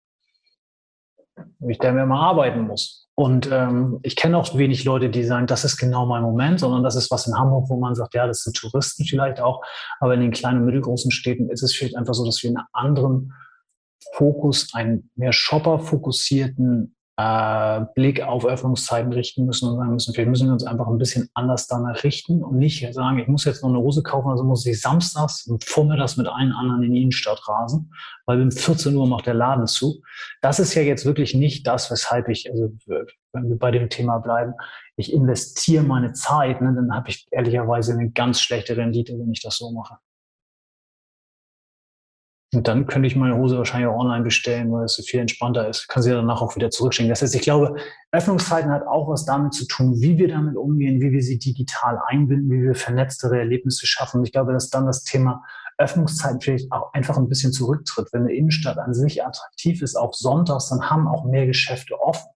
weil 1.58 1.70
ich 1.70 1.78
da 1.78 1.92
mehr 1.92 2.06
mal 2.06 2.20
arbeiten 2.20 2.62
muss. 2.62 3.02
Und 3.14 3.50
ähm, 3.52 4.00
ich 4.02 4.16
kenne 4.16 4.38
auch 4.38 4.56
wenig 4.56 4.84
Leute, 4.84 5.10
die 5.10 5.24
sagen, 5.24 5.46
das 5.46 5.64
ist 5.64 5.76
genau 5.76 6.06
mein 6.06 6.22
Moment, 6.22 6.60
sondern 6.60 6.82
das 6.82 6.96
ist 6.96 7.10
was 7.10 7.26
in 7.26 7.36
Hamburg, 7.36 7.68
wo 7.68 7.76
man 7.76 7.94
sagt, 7.94 8.14
ja, 8.14 8.26
das 8.26 8.42
sind 8.42 8.56
Touristen 8.56 9.04
vielleicht 9.04 9.38
auch. 9.38 9.62
Aber 10.00 10.14
in 10.14 10.20
den 10.20 10.30
kleinen 10.30 10.60
und 10.60 10.64
mittelgroßen 10.64 11.10
Städten 11.10 11.50
ist 11.50 11.62
es 11.62 11.74
vielleicht 11.74 11.96
einfach 11.96 12.14
so, 12.14 12.24
dass 12.24 12.42
wir 12.42 12.48
einen 12.48 12.66
anderen 12.72 13.34
Fokus, 14.14 14.72
einen 14.74 15.10
mehr 15.14 15.32
Shopper-fokussierten 15.32 16.94
äh, 17.18 17.84
Blick 17.94 18.22
auf 18.22 18.46
Öffnungszeiten 18.46 19.12
richten 19.12 19.44
müssen 19.44 19.68
und 19.68 19.76
sagen 19.76 19.92
müssen, 19.92 20.14
vielleicht 20.14 20.30
müssen 20.30 20.46
wir 20.48 20.54
uns 20.54 20.64
einfach 20.64 20.86
ein 20.88 20.98
bisschen 20.98 21.28
anders 21.34 21.66
danach 21.66 22.02
richten 22.04 22.42
und 22.42 22.56
nicht 22.56 22.92
sagen, 22.94 23.18
ich 23.18 23.28
muss 23.28 23.44
jetzt 23.44 23.62
noch 23.62 23.68
eine 23.68 23.80
Hose 23.80 24.02
kaufen, 24.02 24.30
also 24.30 24.44
muss 24.44 24.64
ich 24.64 24.80
samstags 24.80 25.46
und 25.46 25.62
vormittags 25.64 26.16
mit 26.16 26.26
allen 26.26 26.52
anderen 26.52 26.82
in 26.82 26.92
die 26.92 27.02
Innenstadt 27.02 27.46
rasen, 27.46 27.92
weil 28.26 28.40
um 28.40 28.50
14 28.50 28.96
Uhr 28.96 29.06
macht 29.06 29.26
der 29.26 29.34
Laden 29.34 29.66
zu. 29.66 30.02
Das 30.40 30.58
ist 30.58 30.74
ja 30.74 30.82
jetzt 30.82 31.04
wirklich 31.04 31.34
nicht 31.34 31.66
das, 31.66 31.90
weshalb 31.90 32.28
ich, 32.28 32.50
also 32.50 32.72
wenn 33.32 33.48
wir 33.48 33.58
bei 33.58 33.70
dem 33.70 33.90
Thema 33.90 34.18
bleiben, 34.18 34.54
ich 34.96 35.12
investiere 35.12 35.84
meine 35.84 36.12
Zeit, 36.12 36.60
ne, 36.62 36.72
dann 36.74 36.94
habe 36.94 37.10
ich 37.10 37.26
ehrlicherweise 37.30 37.92
eine 37.92 38.10
ganz 38.10 38.40
schlechte 38.40 38.76
Rendite, 38.76 39.18
wenn 39.18 39.32
ich 39.32 39.42
das 39.42 39.58
so 39.58 39.70
mache. 39.70 39.96
Und 42.54 42.68
dann 42.68 42.86
könnte 42.86 43.06
ich 43.06 43.16
meine 43.16 43.36
Hose 43.36 43.56
wahrscheinlich 43.56 43.88
auch 43.88 43.98
online 43.98 44.24
bestellen, 44.24 44.70
weil 44.72 44.84
es 44.84 45.02
viel 45.06 45.20
entspannter 45.20 45.68
ist. 45.68 45.88
Kann 45.88 46.02
sie 46.02 46.10
ja 46.10 46.16
danach 46.16 46.42
auch 46.42 46.54
wieder 46.54 46.70
zurückschicken. 46.70 47.08
Das 47.08 47.22
heißt, 47.22 47.34
ich 47.34 47.40
glaube, 47.40 47.76
Öffnungszeiten 48.10 48.70
hat 48.70 48.86
auch 48.86 49.08
was 49.08 49.24
damit 49.24 49.54
zu 49.54 49.66
tun, 49.66 49.94
wie 50.02 50.18
wir 50.18 50.28
damit 50.28 50.56
umgehen, 50.56 51.00
wie 51.00 51.12
wir 51.12 51.22
sie 51.22 51.38
digital 51.38 51.98
einbinden, 52.06 52.50
wie 52.50 52.62
wir 52.62 52.74
vernetztere 52.74 53.38
Erlebnisse 53.38 53.86
schaffen. 53.86 54.18
Und 54.18 54.26
ich 54.26 54.32
glaube, 54.32 54.52
dass 54.52 54.68
dann 54.68 54.84
das 54.84 55.02
Thema 55.02 55.42
Öffnungszeiten 55.78 56.42
vielleicht 56.42 56.70
auch 56.72 56.92
einfach 56.92 57.16
ein 57.16 57.28
bisschen 57.28 57.52
zurücktritt. 57.52 58.08
Wenn 58.12 58.24
eine 58.24 58.34
Innenstadt 58.34 58.76
an 58.76 58.92
sich 58.92 59.24
attraktiv 59.24 59.80
ist, 59.80 59.96
auch 59.96 60.12
sonntags, 60.12 60.68
dann 60.68 60.90
haben 60.90 61.08
auch 61.08 61.24
mehr 61.24 61.46
Geschäfte 61.46 61.98
offen. 61.98 62.28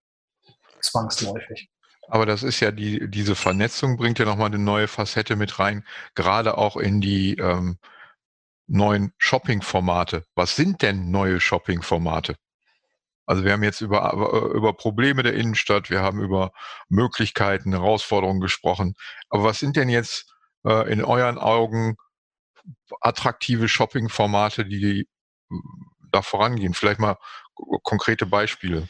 Zwangsläufig. 0.80 1.68
Aber 2.08 2.24
das 2.24 2.42
ist 2.42 2.60
ja 2.60 2.70
die, 2.70 3.10
diese 3.10 3.34
Vernetzung 3.34 3.98
bringt 3.98 4.18
ja 4.18 4.24
nochmal 4.24 4.46
eine 4.46 4.58
neue 4.58 4.88
Facette 4.88 5.36
mit 5.36 5.58
rein, 5.58 5.84
gerade 6.14 6.56
auch 6.56 6.76
in 6.76 7.00
die 7.00 7.34
ähm, 7.34 7.78
neuen 8.66 9.12
Shopping-Formate. 9.18 10.24
Was 10.34 10.56
sind 10.56 10.82
denn 10.82 11.10
neue 11.10 11.40
Shopping-Formate? 11.40 12.36
Also 13.26 13.44
wir 13.44 13.52
haben 13.52 13.64
jetzt 13.64 13.80
über, 13.80 14.12
über 14.54 14.72
Probleme 14.72 15.22
der 15.22 15.34
Innenstadt, 15.34 15.90
wir 15.90 16.00
haben 16.00 16.20
über 16.20 16.52
Möglichkeiten, 16.88 17.72
Herausforderungen 17.72 18.40
gesprochen. 18.40 18.94
Aber 19.28 19.44
was 19.44 19.58
sind 19.58 19.76
denn 19.76 19.88
jetzt 19.88 20.32
äh, 20.64 20.90
in 20.92 21.04
euren 21.04 21.38
Augen 21.38 21.96
attraktive 23.00 23.68
Shopping-Formate, 23.68 24.64
die 24.64 25.08
da 26.12 26.22
vorangehen? 26.22 26.74
Vielleicht 26.74 27.00
mal 27.00 27.16
konkrete 27.82 28.26
Beispiele. 28.26 28.88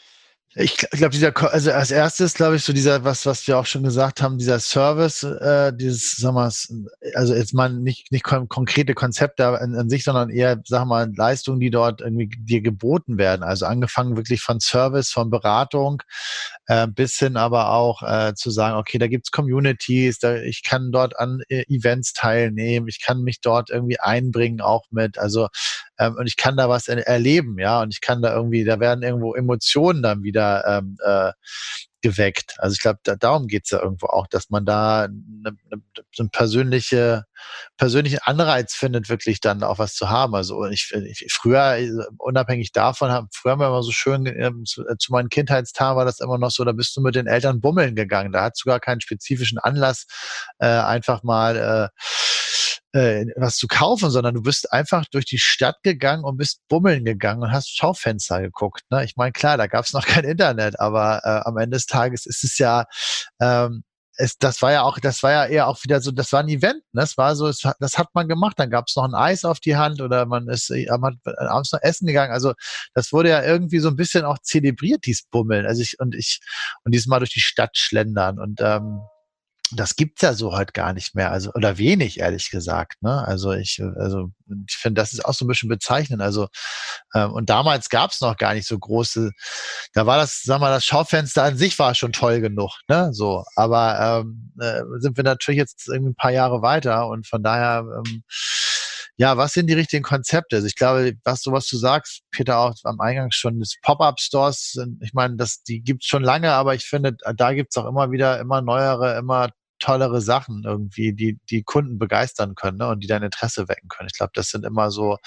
Ich, 0.59 0.79
glaube, 0.79 1.11
dieser, 1.11 1.37
also 1.53 1.71
als 1.71 1.91
erstes, 1.91 2.33
glaube 2.33 2.57
ich, 2.57 2.65
so 2.65 2.73
dieser, 2.73 3.05
was, 3.05 3.27
was 3.27 3.47
wir 3.47 3.59
auch 3.59 3.67
schon 3.67 3.83
gesagt 3.83 4.23
haben, 4.23 4.39
dieser 4.39 4.59
Service, 4.59 5.23
äh, 5.23 5.71
dieses, 5.77 6.13
sag 6.13 6.33
mal, 6.33 6.51
also 7.15 7.35
jetzt 7.35 7.53
mal 7.53 7.69
nicht, 7.69 8.11
nicht 8.11 8.25
kon 8.25 8.49
konkrete 8.49 8.95
Konzepte 8.95 9.47
an, 9.47 9.75
an, 9.75 9.91
sich, 9.91 10.03
sondern 10.03 10.31
eher, 10.31 10.59
sag 10.65 10.87
mal, 10.87 11.13
Leistungen, 11.15 11.61
die 11.61 11.69
dort 11.69 12.01
irgendwie 12.01 12.31
dir 12.39 12.63
geboten 12.63 13.19
werden. 13.19 13.43
Also 13.43 13.67
angefangen 13.67 14.17
wirklich 14.17 14.41
von 14.41 14.59
Service, 14.59 15.11
von 15.11 15.29
Beratung, 15.29 16.03
äh, 16.69 16.87
bis 16.87 17.19
hin 17.19 17.37
aber 17.37 17.73
auch 17.73 18.03
äh, 18.03 18.33
zu 18.35 18.51
sagen, 18.51 18.79
okay, 18.79 18.97
da 18.97 19.09
gibt's 19.09 19.33
Communities, 19.33 20.21
da, 20.21 20.37
ich 20.37 20.63
kann 20.63 20.91
dort 20.91 21.19
an 21.19 21.43
äh, 21.51 21.65
Events 21.69 22.15
teilnehmen, 22.15 22.89
ich 22.89 23.05
kann 23.05 23.21
mich 23.21 23.43
dort 23.43 23.69
irgendwie 23.69 24.01
einbringen 24.01 24.63
auch 24.63 24.87
mit, 24.91 25.19
also 25.19 25.49
ähm, 25.99 26.17
und 26.17 26.27
ich 26.27 26.37
kann 26.37 26.57
da 26.57 26.69
was 26.69 26.89
er 26.89 27.07
erleben, 27.07 27.59
ja, 27.59 27.83
und 27.83 27.93
ich 27.93 28.01
kann 28.01 28.23
da 28.23 28.35
irgendwie, 28.35 28.65
da 28.65 28.81
werden 28.81 29.03
irgendwo 29.03 29.35
Emotionen 29.35 30.03
dann 30.03 30.23
wieder 30.23 30.65
ähm, 30.67 30.97
äh, 31.05 31.33
geweckt. 32.07 32.55
Also 32.59 32.75
ich 32.75 32.81
glaube, 32.81 33.01
da, 33.03 33.17
darum 33.17 33.49
geht's 33.49 33.71
ja 33.71 33.83
irgendwo 33.83 34.07
auch, 34.07 34.29
dass 34.29 34.49
man 34.51 34.65
da 34.65 35.05
eine, 35.05 35.57
eine, 35.71 35.83
so 36.15 36.23
einen 36.23 36.31
persönliche, 36.31 37.25
persönlichen 37.77 38.19
Anreiz 38.23 38.75
findet, 38.75 39.09
wirklich 39.09 39.41
dann 39.41 39.65
auch 39.65 39.79
was 39.79 39.95
zu 39.95 40.09
haben. 40.09 40.35
Also 40.37 40.67
ich, 40.67 40.93
ich 40.93 41.33
früher, 41.33 41.77
unabhängig 42.19 42.71
davon, 42.73 43.11
haben, 43.11 43.29
früher 43.33 43.53
haben 43.53 43.61
wir 43.61 43.67
immer 43.67 43.83
so 43.83 43.91
schön, 43.91 44.27
ähm, 44.27 44.65
zu, 44.65 44.87
äh, 44.87 44.97
zu 44.99 45.11
meinen 45.11 45.31
Kindheitstagen 45.31 45.97
war 45.97 46.05
das 46.05 46.21
immer 46.21 46.39
noch 46.39 46.51
so, 46.51 46.65
da 46.65 46.73
bist 46.73 46.97
du 46.97 47.01
mit 47.01 47.17
den 47.17 47.27
Eltern 47.27 47.61
bummeln 47.61 47.97
gegangen. 47.97 48.33
Da 48.33 48.45
hat 48.45 48.57
sogar 48.57 48.79
keinen 48.79 49.01
spezifischen 49.01 49.59
Anlass, 49.59 50.07
äh, 50.59 50.67
einfach 50.67 51.23
mal 51.25 51.57
äh, 51.57 52.03
äh, 52.97 53.27
was 53.37 53.57
zu 53.57 53.67
kaufen, 53.67 54.11
sondern 54.11 54.35
du 54.35 54.43
bist 54.43 54.73
einfach 54.73 55.05
durch 55.07 55.27
die 55.27 55.39
Stadt 55.39 55.83
gegangen 55.83 56.25
und 56.25 56.37
bist 56.37 56.61
bummeln 56.69 57.05
gegangen 57.05 57.43
und 57.43 57.53
hast 57.53 57.77
Schaufenster 57.77 58.41
geguckt. 58.41 58.83
Ne? 58.91 59.05
Ich 59.05 59.17
meine, 59.17 59.33
klar, 59.33 59.57
da 59.57 59.67
gab 59.67 59.85
es 59.85 59.93
noch 59.93 60.07
kein 60.07 60.25
Internet, 60.25 60.81
aber 60.81 61.21
äh, 61.25 61.49
am 61.49 61.59
Ende 61.59 61.77
des 61.77 61.87
Tages 61.87 62.27
ist 62.27 62.45
es 62.45 62.59
ja 62.59 62.87
ähm, 63.41 63.85
es, 64.19 64.39
das 64.39 64.63
war 64.63 64.73
ja 64.73 64.83
auch, 64.83 64.99
das 64.99 65.23
war 65.23 65.33
ja 65.33 65.47
eher 65.47 65.69
auch 65.69 65.83
wieder 65.85 66.01
so, 66.01 66.11
das 66.11 66.33
war 66.33 66.41
ein 66.41 66.49
Event, 66.49 66.83
ne? 66.93 67.03
Das 67.03 67.19
war 67.19 67.37
so, 67.37 67.49
es, 67.49 67.69
das 67.81 67.99
hat 67.99 68.09
man 68.15 68.29
gemacht. 68.29 68.59
Dann 68.59 68.71
gab 68.71 68.87
es 68.89 68.97
noch 68.97 69.05
ein 69.05 69.15
Eis 69.15 69.45
auf 69.45 69.61
die 69.61 69.77
Hand 69.77 70.01
oder 70.01 70.27
man 70.27 70.49
ist 70.49 70.71
äh, 70.71 70.87
man 70.99 71.21
hat 71.27 71.39
abends 71.39 71.73
noch 71.73 71.83
essen 71.83 72.07
gegangen. 72.07 72.33
Also 72.33 72.55
das 72.95 73.13
wurde 73.13 73.29
ja 73.29 73.43
irgendwie 73.43 73.79
so 73.79 73.89
ein 73.89 73.97
bisschen 73.97 74.25
auch 74.25 74.39
zelebriert, 74.39 75.05
dieses 75.07 75.25
Bummeln. 75.25 75.67
Also 75.67 75.83
ich 75.83 76.01
und 76.01 76.15
ich 76.15 76.41
und 76.85 76.95
dieses 76.95 77.07
Mal 77.07 77.19
durch 77.19 77.33
die 77.33 77.41
Stadt 77.41 77.77
schlendern 77.77 78.39
und 78.39 78.61
ähm, 78.63 79.01
das 79.73 79.97
gibt's 79.97 80.23
ja 80.23 80.35
so 80.35 80.53
heute 80.53 80.73
gar 80.73 80.93
nicht 80.93 81.15
mehr, 81.15 81.33
also 81.33 81.51
oder 81.55 81.79
wenig 81.79 82.21
ehrlich 82.21 82.51
gesagt. 82.51 83.03
Ne? 83.03 83.27
Also 83.27 83.53
ich, 83.53 83.83
also 83.97 84.31
ich 84.69 84.77
finde, 84.77 85.01
das 85.01 85.13
ist 85.13 85.25
auch 85.25 85.35
so 85.35 85.45
ein 85.45 85.49
bisschen 85.49 85.69
bezeichnend. 85.69 86.23
Also 86.23 86.49
ähm, 87.15 87.33
und 87.33 87.51
damals 87.51 87.89
gab's 87.89 88.21
noch 88.21 88.37
gar 88.37 88.55
nicht 88.55 88.67
so 88.67 88.79
große. 88.79 89.33
Da 89.93 90.07
war 90.07 90.19
das, 90.19 90.43
sag 90.45 90.61
mal, 90.61 90.71
das 90.71 90.85
Schaufenster 90.85 91.43
an 91.43 91.57
sich 91.57 91.79
war 91.79 91.95
schon 91.95 92.13
toll 92.13 92.41
genug, 92.41 92.73
ne? 92.89 93.13
So, 93.13 93.45
aber 93.57 94.25
ähm, 94.25 94.53
äh, 94.61 94.83
sind 94.99 95.17
wir 95.17 95.25
natürlich 95.25 95.59
jetzt 95.59 95.89
irgendwie 95.89 96.11
ein 96.11 96.17
paar 96.17 96.33
Jahre 96.33 96.63
weiter 96.63 97.09
und 97.09 97.27
von 97.27 97.43
daher. 97.43 97.85
Ähm, 98.05 98.23
ja, 99.17 99.37
was 99.37 99.55
sind 99.55 99.69
die 99.69 99.75
richtigen 99.75 100.03
Konzepte? 100.03 100.57
Also 100.57 100.67
ich 100.67 100.77
glaube, 100.77 101.15
was 101.25 101.43
du, 101.43 101.53
was 101.53 101.67
du 101.69 101.77
sagst, 101.77 102.23
Peter, 102.31 102.59
auch 102.59 102.75
am 102.85 103.01
Eingang 103.01 103.31
schon, 103.31 103.61
das 103.61 103.75
Pop-Up-Stores, 103.83 104.79
ich 105.01 105.15
meine, 105.15 105.37
das, 105.37 105.63
die 105.63 105.81
gibt's 105.83 106.07
schon 106.07 106.23
lange, 106.23 106.53
aber 106.53 106.75
ich 106.75 106.85
finde, 106.85 107.17
da 107.37 107.53
gibt's 107.55 107.77
auch 107.79 107.87
immer 107.87 108.11
wieder 108.13 108.41
immer 108.41 108.61
neuere, 108.61 109.17
immer 109.19 109.51
tollere 109.79 110.21
Sachen 110.21 110.63
irgendwie, 110.65 111.13
die 111.13 111.39
die 111.51 111.63
Kunden 111.63 111.99
begeistern 111.99 112.55
können 112.55 112.79
ne, 112.79 112.89
und 112.89 113.01
die 113.01 113.07
dein 113.07 113.23
Interesse 113.23 113.69
wecken 113.69 113.89
können. 113.89 114.09
Ich 114.11 114.17
glaube, 114.17 114.33
das 114.35 114.49
sind 114.49 114.65
immer 114.65 114.91
so, 114.91 115.19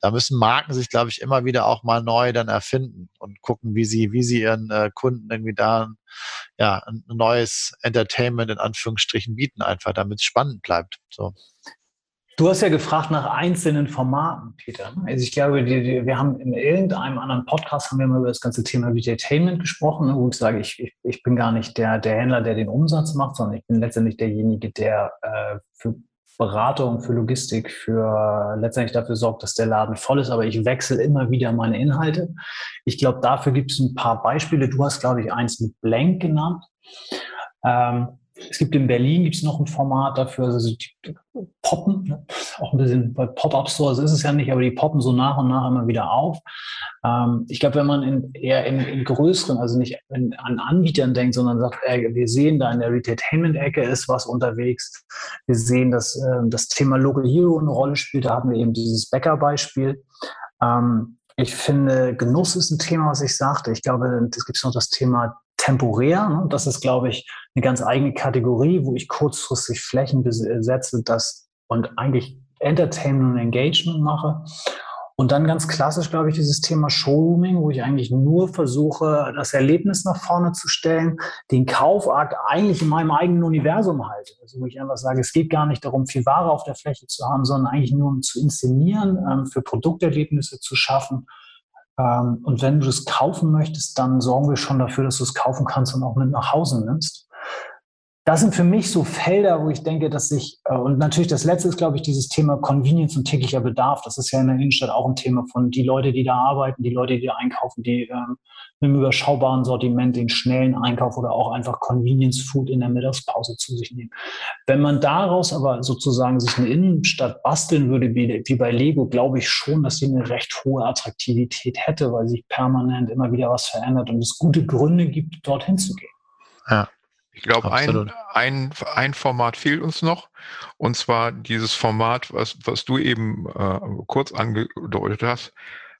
da 0.00 0.10
müssen 0.10 0.38
Marken 0.38 0.72
sich, 0.72 0.88
glaube 0.88 1.10
ich, 1.10 1.20
immer 1.20 1.44
wieder 1.44 1.66
auch 1.66 1.82
mal 1.82 2.02
neu 2.02 2.32
dann 2.32 2.48
erfinden 2.48 3.10
und 3.18 3.40
gucken, 3.42 3.74
wie 3.74 3.84
sie, 3.84 4.12
wie 4.12 4.22
sie 4.22 4.40
ihren 4.42 4.70
äh, 4.70 4.90
Kunden 4.94 5.28
irgendwie 5.30 5.54
da 5.54 5.88
ja, 6.58 6.82
ein 6.86 7.04
neues 7.06 7.72
Entertainment 7.82 8.50
in 8.50 8.58
Anführungsstrichen 8.58 9.36
bieten, 9.36 9.62
einfach, 9.62 9.92
damit 9.92 10.20
es 10.20 10.24
spannend 10.24 10.62
bleibt. 10.62 10.98
So. 11.10 11.34
Du 12.38 12.48
hast 12.48 12.62
ja 12.62 12.70
gefragt 12.70 13.10
nach 13.10 13.26
einzelnen 13.26 13.86
Formaten, 13.86 14.54
Peter. 14.56 14.92
Also 15.06 15.22
ich 15.22 15.32
glaube, 15.32 15.64
die, 15.64 15.82
die, 15.82 16.06
wir 16.06 16.18
haben 16.18 16.40
in 16.40 16.54
irgendeinem 16.54 17.18
anderen 17.18 17.44
Podcast 17.44 17.90
haben 17.90 17.98
wir 17.98 18.06
mal 18.06 18.20
über 18.20 18.28
das 18.28 18.40
ganze 18.40 18.64
Thema 18.64 18.88
Entertainment 18.88 19.60
gesprochen, 19.60 20.14
wo 20.16 20.28
ich 20.28 20.36
sage, 20.36 20.58
ich, 20.58 20.78
ich, 20.80 20.94
ich 21.02 21.22
bin 21.22 21.36
gar 21.36 21.52
nicht 21.52 21.76
der, 21.76 21.98
der 21.98 22.16
Händler, 22.16 22.40
der 22.40 22.54
den 22.54 22.68
Umsatz 22.68 23.14
macht, 23.14 23.36
sondern 23.36 23.58
ich 23.58 23.66
bin 23.66 23.80
letztendlich 23.80 24.16
derjenige, 24.16 24.70
der 24.70 25.12
äh, 25.20 25.58
für 25.74 25.94
Beratung, 26.38 27.02
für 27.02 27.12
Logistik, 27.12 27.70
für 27.70 28.56
letztendlich 28.58 28.92
dafür 28.92 29.16
sorgt, 29.16 29.42
dass 29.42 29.54
der 29.54 29.66
Laden 29.66 29.96
voll 29.96 30.18
ist, 30.18 30.30
aber 30.30 30.46
ich 30.46 30.64
wechsle 30.64 31.02
immer 31.02 31.30
wieder 31.30 31.52
meine 31.52 31.78
Inhalte. 31.78 32.34
Ich 32.86 32.98
glaube, 32.98 33.20
dafür 33.20 33.52
gibt 33.52 33.72
es 33.72 33.78
ein 33.78 33.94
paar 33.94 34.22
Beispiele. 34.22 34.70
Du 34.70 34.82
hast, 34.82 35.00
glaube 35.00 35.22
ich, 35.22 35.32
eins 35.32 35.60
mit 35.60 35.78
Blank 35.82 36.22
genannt. 36.22 36.64
Ähm, 37.64 38.08
Es 38.50 38.58
gibt 38.58 38.74
in 38.74 38.86
Berlin 38.86 39.24
gibt's 39.24 39.42
noch 39.42 39.60
ein 39.60 39.66
Format 39.66 40.18
dafür, 40.18 40.46
also 40.46 40.74
die 40.74 41.14
poppen, 41.62 42.04
ne? 42.04 42.26
auch 42.58 42.72
ein 42.72 42.78
bisschen 42.78 43.14
bei 43.14 43.26
Pop-Up-Stores 43.26 43.98
ist 43.98 44.12
es 44.12 44.22
ja 44.22 44.32
nicht, 44.32 44.52
aber 44.52 44.60
die 44.60 44.70
poppen 44.70 45.00
so 45.00 45.12
nach 45.12 45.38
und 45.38 45.48
nach 45.48 45.68
immer 45.68 45.86
wieder 45.86 46.10
auf. 46.10 46.38
Ähm, 47.04 47.46
ich 47.48 47.60
glaube, 47.60 47.76
wenn 47.76 47.86
man 47.86 48.02
in, 48.02 48.32
eher 48.34 48.66
in, 48.66 48.80
in 48.80 49.04
größeren, 49.04 49.58
also 49.58 49.78
nicht 49.78 49.98
in, 50.10 50.34
an 50.34 50.58
Anbietern 50.58 51.14
denkt, 51.14 51.34
sondern 51.34 51.58
sagt, 51.58 51.78
ey, 51.84 52.14
wir 52.14 52.28
sehen 52.28 52.58
da 52.58 52.70
in 52.70 52.80
der 52.80 52.92
Retainment-Ecke 52.92 53.82
ist 53.82 54.08
was 54.08 54.26
unterwegs. 54.26 55.04
Wir 55.46 55.54
sehen, 55.54 55.90
dass 55.90 56.16
äh, 56.16 56.40
das 56.46 56.68
Thema 56.68 56.96
Local 56.96 57.26
Hero 57.26 57.58
eine 57.58 57.70
Rolle 57.70 57.96
spielt. 57.96 58.26
Da 58.26 58.36
hatten 58.36 58.50
wir 58.50 58.58
eben 58.58 58.72
dieses 58.72 59.08
Bäcker-Beispiel. 59.08 60.02
Ähm, 60.62 61.18
ich 61.36 61.54
finde, 61.54 62.14
Genuss 62.16 62.56
ist 62.56 62.70
ein 62.70 62.78
Thema, 62.78 63.10
was 63.10 63.22
ich 63.22 63.36
sagte. 63.36 63.72
Ich 63.72 63.82
glaube, 63.82 64.28
es 64.34 64.44
gibt 64.44 64.62
noch 64.64 64.72
das 64.72 64.88
Thema 64.88 65.40
temporär. 65.56 66.28
Ne? 66.28 66.46
Das 66.48 66.66
ist, 66.66 66.80
glaube 66.80 67.08
ich, 67.08 67.28
eine 67.54 67.62
ganz 67.62 67.82
eigene 67.82 68.12
Kategorie, 68.14 68.84
wo 68.84 68.94
ich 68.94 69.08
kurzfristig 69.08 69.80
Flächen 69.80 70.22
besetze 70.22 71.02
das 71.04 71.48
und 71.68 71.96
eigentlich 71.96 72.38
Entertainment 72.58 73.34
und 73.34 73.38
Engagement 73.38 74.02
mache. 74.02 74.44
Und 75.22 75.30
dann 75.30 75.46
ganz 75.46 75.68
klassisch, 75.68 76.10
glaube 76.10 76.30
ich, 76.30 76.34
dieses 76.34 76.60
Thema 76.60 76.90
Showrooming, 76.90 77.56
wo 77.56 77.70
ich 77.70 77.80
eigentlich 77.84 78.10
nur 78.10 78.48
versuche, 78.48 79.32
das 79.36 79.54
Erlebnis 79.54 80.04
nach 80.04 80.16
vorne 80.16 80.50
zu 80.50 80.66
stellen, 80.66 81.16
den 81.52 81.64
Kaufakt 81.64 82.34
eigentlich 82.48 82.82
in 82.82 82.88
meinem 82.88 83.12
eigenen 83.12 83.44
Universum 83.44 84.08
halte. 84.08 84.32
Also 84.42 84.58
wo 84.58 84.66
ich 84.66 84.80
einfach 84.80 84.96
sage, 84.96 85.20
es 85.20 85.32
geht 85.32 85.48
gar 85.48 85.66
nicht 85.66 85.84
darum, 85.84 86.08
viel 86.08 86.26
Ware 86.26 86.50
auf 86.50 86.64
der 86.64 86.74
Fläche 86.74 87.06
zu 87.06 87.24
haben, 87.24 87.44
sondern 87.44 87.72
eigentlich 87.72 87.92
nur 87.92 88.08
um 88.08 88.20
zu 88.20 88.40
inszenieren, 88.40 89.16
ähm, 89.30 89.46
für 89.46 89.62
Produkterlebnisse 89.62 90.58
zu 90.58 90.74
schaffen 90.74 91.28
ähm, 92.00 92.40
und 92.42 92.60
wenn 92.60 92.80
du 92.80 92.86
das 92.86 93.04
kaufen 93.04 93.52
möchtest, 93.52 93.96
dann 94.00 94.20
sorgen 94.20 94.48
wir 94.48 94.56
schon 94.56 94.80
dafür, 94.80 95.04
dass 95.04 95.18
du 95.18 95.24
es 95.24 95.34
kaufen 95.34 95.66
kannst 95.66 95.94
und 95.94 96.02
auch 96.02 96.16
mit 96.16 96.30
nach 96.30 96.52
Hause 96.52 96.84
nimmst. 96.84 97.28
Das 98.24 98.40
sind 98.40 98.54
für 98.54 98.62
mich 98.62 98.88
so 98.88 99.02
Felder, 99.02 99.64
wo 99.64 99.70
ich 99.70 99.82
denke, 99.82 100.08
dass 100.08 100.30
ich, 100.30 100.58
äh, 100.64 100.76
und 100.76 100.98
natürlich 100.98 101.26
das 101.28 101.42
letzte 101.42 101.68
ist, 101.68 101.76
glaube 101.76 101.96
ich, 101.96 102.02
dieses 102.02 102.28
Thema 102.28 102.56
Convenience 102.56 103.16
und 103.16 103.24
täglicher 103.24 103.60
Bedarf. 103.60 104.02
Das 104.04 104.16
ist 104.16 104.30
ja 104.30 104.40
in 104.40 104.46
der 104.46 104.56
Innenstadt 104.56 104.90
auch 104.90 105.08
ein 105.08 105.16
Thema 105.16 105.44
von 105.50 105.70
die 105.70 105.82
Leute, 105.82 106.12
die 106.12 106.22
da 106.22 106.36
arbeiten, 106.36 106.84
die 106.84 106.90
Leute, 106.90 107.18
die 107.18 107.26
da 107.26 107.34
einkaufen, 107.34 107.82
die 107.82 108.08
ähm, 108.08 108.36
mit 108.80 108.90
einem 108.90 109.00
überschaubaren 109.00 109.64
Sortiment 109.64 110.14
den 110.14 110.28
schnellen 110.28 110.76
Einkauf 110.76 111.16
oder 111.16 111.32
auch 111.32 111.50
einfach 111.50 111.80
Convenience 111.80 112.42
Food 112.42 112.70
in 112.70 112.78
der 112.78 112.90
Mittagspause 112.90 113.56
zu 113.56 113.76
sich 113.76 113.90
nehmen. 113.92 114.10
Wenn 114.68 114.80
man 114.80 115.00
daraus 115.00 115.52
aber 115.52 115.82
sozusagen 115.82 116.38
sich 116.38 116.56
eine 116.58 116.68
Innenstadt 116.68 117.42
basteln 117.42 117.90
würde, 117.90 118.14
wie 118.14 118.54
bei 118.54 118.70
Lego, 118.70 119.06
glaube 119.06 119.38
ich 119.38 119.48
schon, 119.48 119.82
dass 119.82 119.96
sie 119.96 120.06
eine 120.06 120.28
recht 120.28 120.64
hohe 120.64 120.84
Attraktivität 120.84 121.76
hätte, 121.78 122.12
weil 122.12 122.28
sich 122.28 122.46
permanent 122.48 123.10
immer 123.10 123.32
wieder 123.32 123.50
was 123.50 123.66
verändert 123.66 124.10
und 124.10 124.18
es 124.18 124.38
gute 124.38 124.64
Gründe 124.64 125.08
gibt, 125.08 125.46
dorthin 125.46 125.78
zu 125.78 125.94
gehen. 125.94 126.10
Ja. 126.68 126.88
Ich 127.32 127.42
glaube, 127.42 127.72
ein, 127.72 128.12
ein, 128.32 128.74
ein 128.94 129.14
Format 129.14 129.56
fehlt 129.56 129.80
uns 129.80 130.02
noch. 130.02 130.28
Und 130.76 130.96
zwar 130.96 131.32
dieses 131.32 131.72
Format, 131.72 132.32
was, 132.32 132.58
was 132.64 132.84
du 132.84 132.98
eben 132.98 133.46
äh, 133.48 133.80
kurz 134.06 134.32
angedeutet 134.32 135.22
hast, 135.22 135.54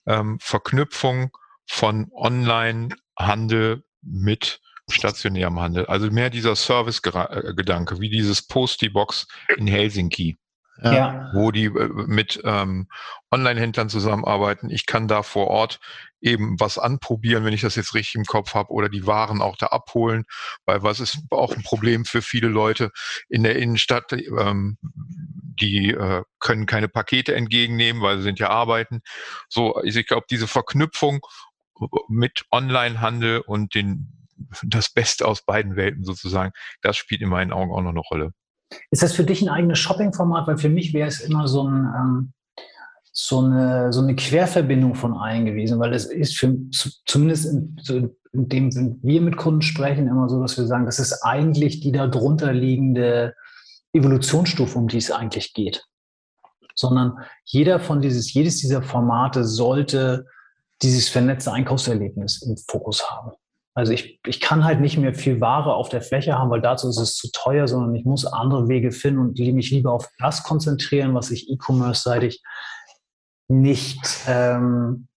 ähm, 0.06 0.38
Verknüpfung 0.40 1.30
von 1.66 2.10
Online-Handel 2.12 3.82
mit 4.02 4.60
stationärem 4.90 5.58
Handel. 5.58 5.86
Also 5.86 6.10
mehr 6.10 6.28
dieser 6.28 6.54
Service-Gedanke, 6.54 8.00
wie 8.00 8.10
dieses 8.10 8.46
Postie-Box 8.46 9.26
in 9.56 9.66
Helsinki. 9.66 10.38
Ja. 10.82 11.30
wo 11.34 11.52
die 11.52 11.66
äh, 11.66 11.88
mit 12.06 12.40
ähm, 12.44 12.88
Online-Händlern 13.30 13.88
zusammenarbeiten. 13.88 14.68
Ich 14.68 14.86
kann 14.86 15.06
da 15.06 15.22
vor 15.22 15.46
Ort 15.46 15.78
eben 16.22 16.58
was 16.58 16.78
anprobieren, 16.78 17.44
wenn 17.44 17.52
ich 17.52 17.60
das 17.60 17.76
jetzt 17.76 17.94
richtig 17.94 18.14
im 18.14 18.24
Kopf 18.24 18.54
habe, 18.54 18.70
oder 18.70 18.88
die 18.88 19.06
Waren 19.06 19.42
auch 19.42 19.56
da 19.56 19.66
abholen, 19.66 20.24
weil 20.64 20.82
was 20.82 21.00
ist 21.00 21.18
auch 21.30 21.54
ein 21.54 21.62
Problem 21.62 22.04
für 22.04 22.22
viele 22.22 22.48
Leute 22.48 22.90
in 23.28 23.42
der 23.42 23.56
Innenstadt, 23.56 24.12
ähm, 24.12 24.78
die 24.82 25.90
äh, 25.90 26.22
können 26.40 26.66
keine 26.66 26.88
Pakete 26.88 27.34
entgegennehmen, 27.34 28.02
weil 28.02 28.18
sie 28.18 28.22
sind 28.22 28.38
ja 28.38 28.50
arbeiten. 28.50 29.02
So, 29.48 29.74
also 29.74 29.98
ich 29.98 30.06
glaube, 30.06 30.26
diese 30.30 30.46
Verknüpfung 30.46 31.20
mit 32.08 32.44
Online-Handel 32.50 33.40
und 33.40 33.74
den 33.74 34.18
das 34.62 34.90
Beste 34.90 35.26
aus 35.26 35.44
beiden 35.44 35.76
Welten 35.76 36.04
sozusagen, 36.04 36.52
das 36.80 36.96
spielt 36.96 37.20
in 37.20 37.28
meinen 37.28 37.52
Augen 37.52 37.72
auch 37.72 37.82
noch 37.82 37.90
eine 37.90 38.00
Rolle. 38.00 38.32
Ist 38.90 39.02
das 39.02 39.14
für 39.14 39.24
dich 39.24 39.42
ein 39.42 39.48
eigenes 39.48 39.78
Shopping-Format? 39.78 40.46
Weil 40.46 40.58
für 40.58 40.68
mich 40.68 40.92
wäre 40.92 41.08
es 41.08 41.20
immer 41.20 41.46
so, 41.46 41.68
ein, 41.68 41.92
ähm, 41.94 42.32
so, 43.12 43.40
eine, 43.40 43.92
so 43.92 44.00
eine 44.00 44.16
Querverbindung 44.16 44.94
von 44.94 45.14
allen 45.14 45.44
gewesen, 45.44 45.78
weil 45.78 45.92
es 45.92 46.06
ist 46.06 46.36
für, 46.36 46.56
zumindest 47.04 47.46
in, 47.46 47.76
so 47.80 47.96
in 48.32 48.48
dem, 48.48 48.74
wenn 48.74 48.98
wir 49.02 49.20
mit 49.20 49.36
Kunden 49.36 49.60
sprechen, 49.60 50.08
immer 50.08 50.28
so, 50.28 50.40
dass 50.40 50.56
wir 50.56 50.66
sagen, 50.66 50.86
das 50.86 50.98
ist 50.98 51.22
eigentlich 51.22 51.80
die 51.80 51.92
darunter 51.92 52.52
liegende 52.52 53.34
Evolutionsstufe, 53.92 54.78
um 54.78 54.88
die 54.88 54.96
es 54.96 55.10
eigentlich 55.10 55.52
geht. 55.52 55.84
Sondern 56.74 57.18
jeder 57.44 57.78
von 57.78 58.00
dieses, 58.00 58.32
jedes 58.32 58.58
dieser 58.58 58.82
Formate 58.82 59.44
sollte 59.44 60.24
dieses 60.80 61.10
vernetzte 61.10 61.52
Einkaufserlebnis 61.52 62.40
im 62.42 62.56
Fokus 62.56 63.10
haben. 63.10 63.32
Also 63.74 63.92
ich, 63.92 64.20
ich 64.26 64.40
kann 64.40 64.64
halt 64.64 64.80
nicht 64.80 64.98
mehr 64.98 65.14
viel 65.14 65.40
Ware 65.40 65.74
auf 65.74 65.88
der 65.90 66.02
Fläche 66.02 66.38
haben, 66.38 66.50
weil 66.50 66.60
dazu 66.60 66.88
ist 66.88 66.98
es 66.98 67.16
zu 67.16 67.30
teuer, 67.32 67.68
sondern 67.68 67.94
ich 67.94 68.04
muss 68.04 68.26
andere 68.26 68.68
Wege 68.68 68.92
finden 68.92 69.20
und 69.20 69.38
mich 69.38 69.70
lieber 69.70 69.92
auf 69.92 70.08
das 70.18 70.42
konzentrieren, 70.42 71.14
was 71.14 71.30
ich 71.30 71.50
E-Commerce-seitig 71.50 72.42
nicht 73.60 74.00
ähm, 74.26 75.08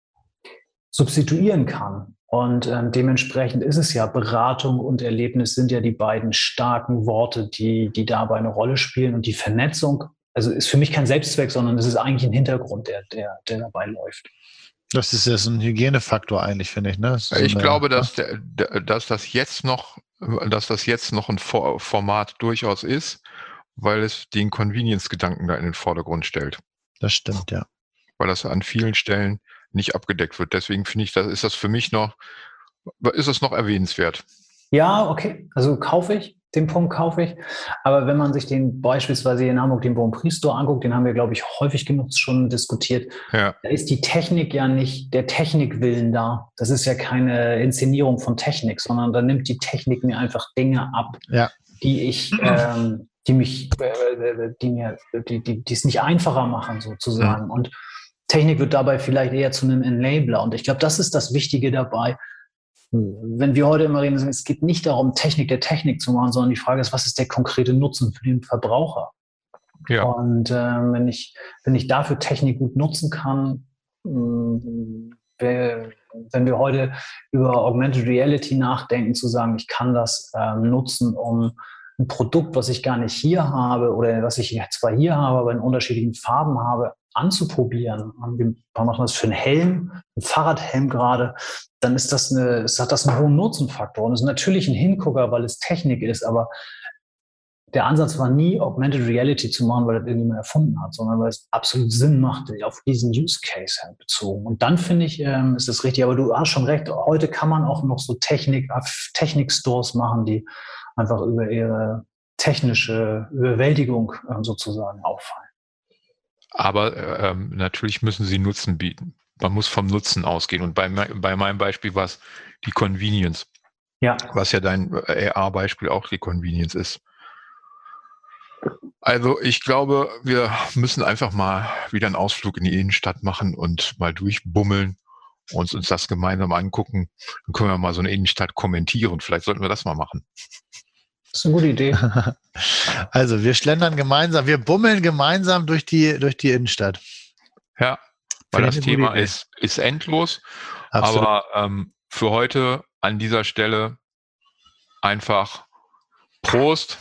substituieren 0.91 1.65
kann. 1.65 2.15
Und 2.27 2.67
ähm, 2.67 2.91
dementsprechend 2.91 3.63
ist 3.63 3.77
es 3.77 3.93
ja 3.93 4.07
Beratung 4.07 4.79
und 4.79 5.01
Erlebnis 5.01 5.55
sind 5.55 5.71
ja 5.71 5.79
die 5.79 5.91
beiden 5.91 6.33
starken 6.33 7.05
Worte, 7.05 7.47
die, 7.47 7.91
die 7.91 8.05
dabei 8.05 8.37
eine 8.37 8.49
Rolle 8.49 8.77
spielen. 8.77 9.13
Und 9.13 9.25
die 9.25 9.33
Vernetzung, 9.33 10.03
also 10.33 10.51
ist 10.51 10.67
für 10.67 10.77
mich 10.77 10.91
kein 10.91 11.05
Selbstzweck, 11.05 11.51
sondern 11.51 11.77
es 11.77 11.85
ist 11.85 11.95
eigentlich 11.95 12.25
ein 12.29 12.33
Hintergrund, 12.33 12.87
der, 12.87 13.03
der, 13.11 13.39
der 13.47 13.59
dabei 13.59 13.85
läuft. 13.85 14.29
Das 14.91 15.13
ist 15.13 15.27
ja 15.27 15.37
so 15.37 15.49
ein 15.49 15.61
Hygienefaktor 15.61 16.43
eigentlich, 16.43 16.69
finde 16.69 16.89
ich. 16.89 16.99
Ne? 16.99 17.17
So 17.19 17.35
ich 17.35 17.53
eine, 17.53 17.61
glaube, 17.61 17.89
dass, 17.89 18.13
der, 18.13 18.39
dass 18.81 19.07
das 19.07 19.33
jetzt 19.33 19.63
noch, 19.63 19.97
dass 20.49 20.67
das 20.67 20.85
jetzt 20.85 21.11
noch 21.11 21.29
ein 21.29 21.39
Format 21.39 22.35
durchaus 22.39 22.83
ist, 22.83 23.21
weil 23.75 24.01
es 24.01 24.29
den 24.29 24.49
Convenience-Gedanken 24.49 25.47
da 25.47 25.55
in 25.55 25.63
den 25.63 25.73
Vordergrund 25.73 26.25
stellt. 26.25 26.59
Das 26.99 27.13
stimmt, 27.13 27.51
ja. 27.51 27.65
Weil 28.17 28.27
das 28.27 28.45
an 28.45 28.61
vielen 28.61 28.93
Stellen 28.93 29.39
nicht 29.71 29.95
abgedeckt 29.95 30.39
wird. 30.39 30.53
Deswegen 30.53 30.85
finde 30.85 31.03
ich, 31.03 31.13
das 31.13 31.27
ist 31.27 31.43
das 31.43 31.53
für 31.53 31.67
mich 31.67 31.91
noch, 31.91 32.15
ist 33.13 33.27
es 33.27 33.41
noch 33.41 33.51
erwähnenswert. 33.51 34.23
Ja, 34.71 35.09
okay. 35.09 35.49
Also 35.53 35.77
kaufe 35.77 36.13
ich 36.13 36.37
den 36.55 36.67
Punkt 36.67 36.93
kaufe 36.93 37.23
ich. 37.23 37.35
Aber 37.83 38.07
wenn 38.07 38.17
man 38.17 38.33
sich 38.33 38.45
den 38.45 38.81
beispielsweise 38.81 39.45
in 39.45 39.61
Hamburg 39.61 39.81
den 39.81 39.95
Bonprix 39.95 40.37
Store 40.37 40.57
anguckt, 40.57 40.83
den 40.83 40.93
haben 40.93 41.05
wir, 41.05 41.13
glaube 41.13 41.33
ich, 41.33 41.43
häufig 41.59 41.85
genug 41.85 42.09
schon 42.15 42.49
diskutiert, 42.49 43.11
ja. 43.31 43.55
da 43.61 43.69
ist 43.69 43.89
die 43.89 44.01
Technik 44.01 44.53
ja 44.53 44.67
nicht 44.67 45.13
der 45.13 45.27
Technikwillen 45.27 46.11
da. 46.11 46.49
Das 46.57 46.69
ist 46.69 46.85
ja 46.85 46.95
keine 46.95 47.61
Inszenierung 47.61 48.19
von 48.19 48.37
Technik, 48.37 48.81
sondern 48.81 49.13
da 49.13 49.21
nimmt 49.21 49.47
die 49.47 49.57
Technik 49.57 50.03
mir 50.03 50.17
einfach 50.17 50.47
Dinge 50.57 50.89
ab, 50.93 51.17
ja. 51.27 51.51
die 51.83 52.07
ich, 52.07 52.31
ähm, 52.41 53.09
die 53.27 53.33
mich, 53.33 53.69
äh, 53.79 54.49
die 54.61 54.69
mir, 54.69 54.97
die, 55.27 55.43
die, 55.43 55.63
die 55.63 55.73
es 55.73 55.85
nicht 55.85 56.01
einfacher 56.01 56.47
machen, 56.47 56.81
sozusagen. 56.81 57.47
Ja. 57.47 57.53
Und 57.53 57.69
Technik 58.27 58.59
wird 58.59 58.73
dabei 58.73 58.99
vielleicht 58.99 59.33
eher 59.33 59.51
zu 59.51 59.65
einem 59.65 59.83
Enabler. 59.83 60.43
Und 60.43 60.53
ich 60.53 60.63
glaube, 60.63 60.79
das 60.79 60.99
ist 60.99 61.13
das 61.13 61.33
Wichtige 61.33 61.71
dabei, 61.71 62.17
wenn 62.91 63.55
wir 63.55 63.67
heute 63.67 63.85
immer 63.85 64.01
reden, 64.01 64.15
es 64.27 64.43
geht 64.43 64.63
nicht 64.63 64.85
darum, 64.85 65.13
Technik 65.13 65.47
der 65.49 65.59
Technik 65.59 66.01
zu 66.01 66.13
machen, 66.13 66.31
sondern 66.31 66.51
die 66.51 66.55
Frage 66.55 66.81
ist, 66.81 66.93
was 66.93 67.05
ist 67.05 67.17
der 67.17 67.27
konkrete 67.27 67.73
Nutzen 67.73 68.13
für 68.13 68.23
den 68.23 68.41
Verbraucher? 68.43 69.11
Ja. 69.89 70.03
Und 70.03 70.49
äh, 70.49 70.53
wenn, 70.53 71.07
ich, 71.07 71.35
wenn 71.63 71.75
ich 71.75 71.87
dafür 71.87 72.19
Technik 72.19 72.59
gut 72.59 72.75
nutzen 72.75 73.09
kann, 73.09 73.65
äh, 74.05 75.89
wenn 76.31 76.45
wir 76.45 76.57
heute 76.57 76.93
über 77.31 77.57
Augmented 77.57 78.07
Reality 78.07 78.55
nachdenken, 78.55 79.15
zu 79.15 79.27
sagen, 79.27 79.57
ich 79.57 79.67
kann 79.67 79.93
das 79.93 80.31
äh, 80.33 80.55
nutzen, 80.55 81.15
um 81.15 81.51
ein 81.99 82.07
Produkt, 82.07 82.55
was 82.55 82.69
ich 82.69 82.83
gar 82.83 82.97
nicht 82.97 83.13
hier 83.13 83.49
habe 83.49 83.93
oder 83.93 84.21
was 84.23 84.37
ich 84.37 84.59
zwar 84.71 84.95
hier 84.95 85.15
habe, 85.15 85.39
aber 85.39 85.51
in 85.51 85.59
unterschiedlichen 85.59 86.13
Farben 86.13 86.59
habe, 86.59 86.93
anzuprobieren. 87.15 88.11
Wir 88.37 88.53
machen 88.83 89.01
das 89.01 89.13
für 89.13 89.27
einen 89.27 89.33
Helm, 89.33 89.91
einen 89.91 90.21
Fahrradhelm 90.21 90.89
gerade, 90.89 91.35
dann 91.79 91.95
ist 91.95 92.11
das 92.11 92.31
eine, 92.31 92.63
es 92.63 92.79
hat 92.79 92.91
das 92.91 93.07
einen 93.07 93.19
hohen 93.19 93.35
Nutzenfaktor. 93.35 94.05
Und 94.05 94.13
es 94.13 94.21
ist 94.21 94.25
natürlich 94.25 94.67
ein 94.67 94.73
Hingucker, 94.73 95.31
weil 95.31 95.43
es 95.43 95.59
Technik 95.59 96.01
ist, 96.01 96.23
aber 96.23 96.49
der 97.73 97.85
Ansatz 97.85 98.17
war 98.17 98.29
nie, 98.29 98.59
Augmented 98.59 99.05
Reality 99.05 99.49
zu 99.49 99.65
machen, 99.65 99.85
weil 99.85 99.99
das 99.99 100.07
irgendjemand 100.07 100.37
erfunden 100.37 100.81
hat, 100.81 100.93
sondern 100.93 101.19
weil 101.19 101.27
es 101.27 101.47
absolut 101.51 101.91
Sinn 101.91 102.21
macht, 102.21 102.49
auf 102.63 102.81
diesen 102.87 103.11
Use 103.11 103.39
Case 103.43 103.79
halt 103.83 103.97
bezogen. 103.97 104.45
Und 104.45 104.61
dann 104.61 104.77
finde 104.77 105.05
ich, 105.05 105.19
ähm, 105.19 105.55
ist 105.57 105.67
das 105.67 105.83
richtig. 105.83 106.05
Aber 106.05 106.15
du 106.15 106.33
hast 106.33 106.47
schon 106.47 106.63
recht, 106.63 106.89
heute 106.89 107.27
kann 107.27 107.49
man 107.49 107.65
auch 107.65 107.83
noch 107.83 107.99
so 107.99 108.13
Technik, 108.13 108.71
Technik-Stores 109.13 109.93
machen, 109.93 110.25
die 110.25 110.45
einfach 110.95 111.21
über 111.21 111.51
ihre 111.51 112.05
technische 112.37 113.27
Überwältigung 113.31 114.13
ähm, 114.29 114.43
sozusagen 114.43 115.03
auffallen. 115.03 115.44
Aber 116.57 117.19
ähm, 117.19 117.49
natürlich 117.53 118.01
müssen 118.01 118.25
sie 118.25 118.39
Nutzen 118.39 118.77
bieten. 118.77 119.13
Man 119.41 119.51
muss 119.51 119.67
vom 119.67 119.87
Nutzen 119.87 120.23
ausgehen. 120.23 120.61
Und 120.63 120.73
bei, 120.73 120.87
bei 120.87 121.35
meinem 121.35 121.57
Beispiel 121.57 121.93
war 121.93 122.05
es 122.05 122.19
die 122.65 122.71
Convenience. 122.71 123.47
Ja. 123.99 124.17
Was 124.33 124.51
ja 124.53 124.61
dein 124.61 124.93
AR-Beispiel 124.93 125.89
auch 125.89 126.07
die 126.07 126.17
Convenience 126.17 126.75
ist. 126.75 127.01
Also 129.01 129.39
ich 129.41 129.63
glaube, 129.63 130.09
wir 130.23 130.51
müssen 130.73 131.03
einfach 131.03 131.31
mal 131.31 131.69
wieder 131.91 132.07
einen 132.07 132.15
Ausflug 132.15 132.57
in 132.57 132.63
die 132.63 132.79
Innenstadt 132.79 133.21
machen 133.21 133.53
und 133.53 133.99
mal 133.99 134.13
durchbummeln 134.13 134.97
und 135.51 135.73
uns 135.73 135.87
das 135.87 136.07
gemeinsam 136.07 136.53
angucken. 136.53 137.09
Dann 137.45 137.53
können 137.53 137.69
wir 137.69 137.77
mal 137.77 137.93
so 137.93 137.99
eine 137.99 138.11
Innenstadt 138.11 138.55
kommentieren. 138.55 139.19
Vielleicht 139.19 139.45
sollten 139.45 139.61
wir 139.61 139.69
das 139.69 139.85
mal 139.85 139.95
machen. 139.95 140.25
Das 141.35 141.41
ist 141.41 141.45
eine 141.47 141.53
gute 141.55 141.67
Idee. 141.67 141.97
Also 143.11 143.43
wir 143.43 143.53
schlendern 143.53 143.97
gemeinsam, 143.97 144.47
wir 144.47 144.57
bummeln 144.57 145.01
gemeinsam 145.01 145.65
durch 145.65 145.85
die, 145.85 146.17
durch 146.17 146.37
die 146.37 146.51
Innenstadt. 146.51 147.01
Ja, 147.77 147.99
weil 148.51 148.61
das 148.61 148.79
Thema 148.79 149.11
Idee. 149.11 149.23
ist, 149.23 149.49
ist 149.57 149.77
endlos. 149.77 150.41
Absolut. 150.91 151.27
Aber 151.27 151.43
ähm, 151.53 151.93
für 152.07 152.29
heute 152.29 152.85
an 153.01 153.19
dieser 153.19 153.43
Stelle 153.43 153.97
einfach 155.01 155.65
Prost 156.41 156.97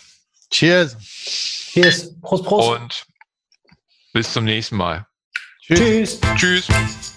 Cheers. 0.51 0.97
Cheers. 0.99 2.21
Prost, 2.21 2.45
Prost. 2.45 2.69
und 2.71 3.07
bis 4.13 4.33
zum 4.33 4.45
nächsten 4.45 4.77
Mal. 4.77 5.07
Tschüss. 5.63 6.19
Tschüss. 6.37 6.67
Tschüss. 6.67 7.15